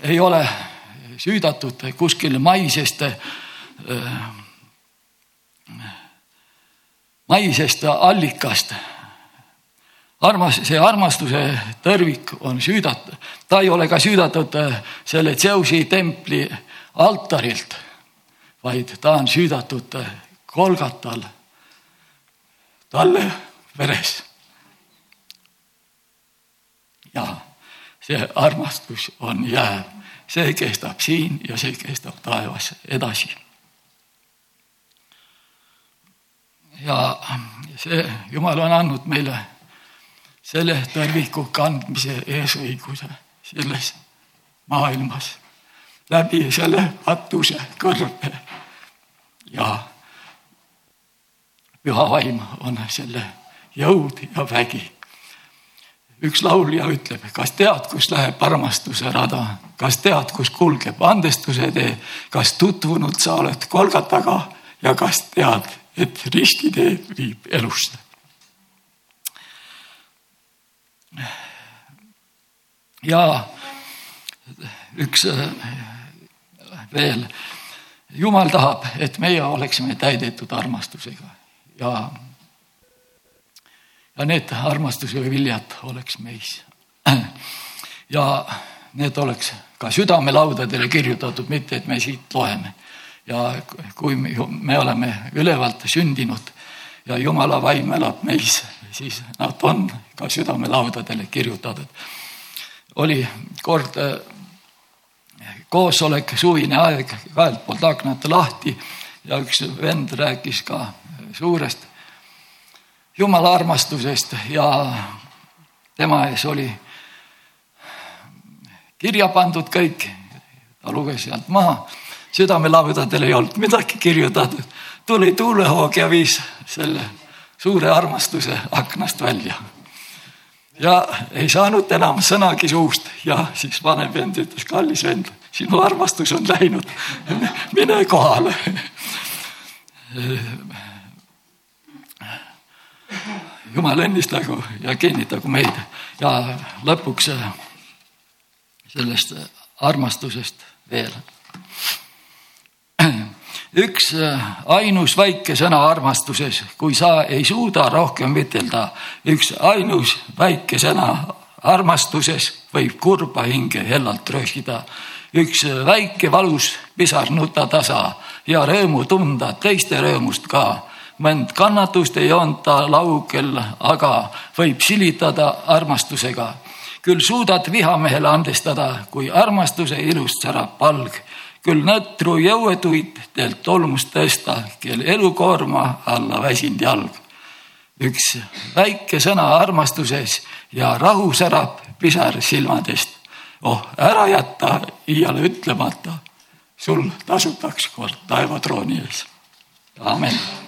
ei 0.03 0.21
ole 0.21 0.49
süüdatud 1.17 1.93
kuskil 1.97 2.39
maisest, 2.39 3.03
äh, 3.03 3.13
maisest 7.29 7.85
allikast. 7.85 8.75
Armas, 10.21 10.61
see 10.65 10.79
armastuse 10.81 11.43
tõrvik 11.85 12.37
on 12.41 12.61
süüdatud, 12.61 13.17
ta 13.49 13.61
ei 13.61 13.71
ole 13.71 13.89
ka 13.89 13.99
süüdatud 14.01 14.55
äh, 14.61 14.79
selle 15.05 15.37
Zeusi 15.37 15.85
templi 15.85 16.45
altarilt, 16.95 17.77
vaid 18.65 18.97
ta 19.01 19.19
on 19.21 19.29
süüdatud 19.29 19.99
Kolgatal 20.47 21.21
talle 22.91 23.27
veres. 23.79 24.23
ja 27.15 27.37
see 28.01 28.29
armastus 28.35 29.11
on 29.21 29.45
jääv 29.51 29.85
see 30.27 30.55
kestab 30.55 31.01
siin 31.01 31.41
ja 31.49 31.57
see 31.57 31.73
kestab 31.73 32.15
taevas 32.23 32.75
edasi. 32.89 33.35
ja 36.81 37.19
see 37.77 38.13
Jumal 38.31 38.59
on 38.59 38.73
andnud 38.73 39.07
meile 39.07 39.39
selle 40.47 40.77
tõrviku 40.93 41.49
kandmise 41.53 42.21
eesõiguse 42.27 43.09
selles 43.43 43.95
maailmas. 44.71 45.33
Läbi 46.11 46.45
selle 46.55 46.85
katuse 47.05 47.59
kõrbe 47.83 48.31
ja 49.51 49.71
püha 51.83 52.05
vaim 52.11 52.39
on 52.61 52.79
selle 52.89 53.25
jõud 53.75 54.23
ja 54.29 54.47
vägi. 54.51 54.85
Üks 56.23 56.41
laulja 56.47 56.87
ütleb, 56.89 57.27
kas 57.35 57.53
tead, 57.59 57.91
kus 57.91 58.09
läheb 58.11 58.41
armastuse 58.43 59.11
rada, 59.13 59.59
kas 59.77 59.99
tead, 60.01 60.31
kus 60.33 60.51
kulgeb 60.55 61.03
andestuse 61.03 61.69
tee, 61.75 61.91
kas 62.31 62.55
tutvunud 62.57 63.19
sa 63.21 63.37
oled 63.43 63.67
Kolgataga 63.69 64.39
ja 64.83 64.95
kas 64.95 65.27
tead, 65.35 65.69
et 65.99 66.23
ristitee 66.33 66.97
viib 67.19 67.51
elusse. 67.51 68.06
Ja 73.03 73.47
üks 74.97 75.27
äh, 75.31 75.49
veel, 76.93 77.27
Jumal 78.17 78.49
tahab, 78.49 78.85
et 79.03 79.19
meie 79.19 79.43
oleksime 79.45 79.95
täidetud 79.99 80.53
armastusega 80.53 81.27
ja 81.81 82.11
ja 84.17 84.25
need 84.25 84.53
armastuse 84.65 85.21
viljad 85.31 85.77
oleks 85.83 86.19
meis. 86.19 86.63
ja 88.17 88.47
need 88.93 89.17
oleks 89.17 89.53
ka 89.79 89.91
südamelaudadele 89.91 90.89
kirjutatud, 90.89 91.49
mitte 91.49 91.77
et 91.77 91.87
me 91.87 92.01
siit 92.01 92.35
loeme. 92.35 92.75
ja 93.27 93.55
kui 93.95 94.17
me 94.17 94.79
oleme 94.79 95.31
ülevalt 95.35 95.83
sündinud 95.85 96.53
ja 97.07 97.19
Jumala 97.19 97.63
vaim 97.63 97.93
elab 97.93 98.23
meis, 98.23 98.65
siis 98.97 99.23
nad 99.39 99.53
on 99.63 99.91
ka 100.17 100.29
südamelaudadele 100.29 101.27
kirjutatud. 101.31 101.87
oli 102.97 103.29
kord 103.63 103.97
äh, 103.97 104.21
koosolek, 105.69 106.33
suvine 106.37 106.77
aeg, 106.77 107.13
kahelt 107.35 107.67
poolt 107.67 107.85
aknad 107.85 108.25
lahti 108.29 108.79
ja 109.25 109.39
üks 109.39 109.61
vend 109.83 110.13
rääkis 110.17 110.63
ka 110.63 110.87
suurest 111.33 111.87
Jumala 113.19 113.55
armastusest 113.55 114.35
ja 114.49 114.93
tema 115.97 116.27
ees 116.29 116.45
oli 116.45 116.71
kirja 118.99 119.29
pandud 119.29 119.69
kõik. 119.73 120.09
ta 120.83 120.93
luges 120.93 121.25
sealt 121.25 121.49
maha, 121.49 121.87
südamelaudadel 122.33 123.23
ei 123.23 123.35
olnud 123.35 123.57
midagi 123.57 123.99
kirjutatud. 123.99 124.65
tuli 125.07 125.33
tuulehoog 125.33 125.97
ja 125.97 126.11
viis 126.11 126.41
selle 126.67 127.01
suure 127.59 127.91
armastuse 127.91 128.59
aknast 128.71 129.21
välja. 129.21 129.55
ja 130.81 131.09
ei 131.33 131.49
saanud 131.49 131.93
enam 131.93 132.21
sõnagi 132.21 132.69
suust 132.69 133.09
ja 133.25 133.47
siis 133.55 133.83
vanem 133.85 134.13
vend 134.15 134.37
ütles, 134.39 134.65
kallis 134.65 135.05
vend, 135.05 135.31
sinu 135.53 135.81
armastus 135.81 136.33
on 136.33 136.45
läinud, 136.49 136.85
mine 137.73 138.05
kohale 138.05 138.55
jumal 143.75 144.01
õnnistagu 144.05 144.57
ja 144.81 144.97
kinnitagu 144.97 145.49
meid 145.49 145.81
ja 146.21 146.33
lõpuks 146.85 147.31
sellest 148.93 149.35
armastusest 149.81 150.65
veel. 150.91 151.13
Üks 153.77 154.15
äh, 154.17 154.45
ainus 154.67 155.17
väike 155.19 155.57
sõna 155.57 155.83
armastuses, 155.91 156.63
kui 156.79 156.95
sa 156.97 157.27
ei 157.29 157.45
suuda 157.45 157.91
rohkem 157.93 158.37
ütelda, 158.41 158.89
üks 159.29 159.53
ainus 159.61 160.17
väike 160.39 160.81
sõna 160.81 161.11
armastuses 161.67 162.53
võib 162.73 162.97
kurba 163.01 163.45
hinge 163.49 163.85
hellalt 163.85 164.31
röhkida. 164.31 164.83
üks 165.37 165.65
väike 165.85 166.31
valus 166.33 166.79
pisar 166.97 167.31
nuta 167.31 167.67
tasa 167.67 168.17
ja 168.47 168.65
rõõmu 168.65 169.05
tunda 169.05 169.53
teiste 169.53 170.01
rõõmust 170.01 170.49
ka. 170.49 170.83
mõnd 171.19 171.53
kannatust 171.53 172.17
ei 172.17 172.29
joonta 172.29 172.91
laugel, 172.91 173.59
aga 173.81 174.31
võib 174.59 174.81
silitada 174.81 175.57
armastusega. 175.67 176.55
küll 177.03 177.21
suudad 177.21 177.73
vihamehele 177.73 178.29
andestada, 178.29 179.05
kui 179.11 179.31
armastuse 179.31 179.97
ilust 179.97 180.43
särab 180.43 180.79
palg 180.79 181.13
küll 181.67 181.83
nõtru 181.87 182.37
jõuetuid 182.39 183.19
teelt 183.35 183.63
tolmust 183.67 184.13
tõsta, 184.15 184.61
kel 184.81 185.03
elukoorma 185.03 185.87
alla 186.07 186.43
väsinud 186.43 186.83
jalg. 186.83 187.23
üks 188.01 188.37
väike 188.75 189.19
sõna 189.21 189.47
armastuses 189.57 190.43
ja 190.73 190.99
rahu 190.99 191.33
särab 191.33 191.81
pisar 191.99 192.43
silmadest. 192.43 193.09
oh, 193.63 193.83
ära 193.99 194.27
jäta 194.29 194.81
iiale 195.09 195.41
ütlemata. 195.41 196.19
sul 196.77 197.11
tasutaks 197.27 197.89
kord 197.97 198.15
taevatrooni 198.29 199.01
ees. 199.01 199.27
amen 200.01 200.66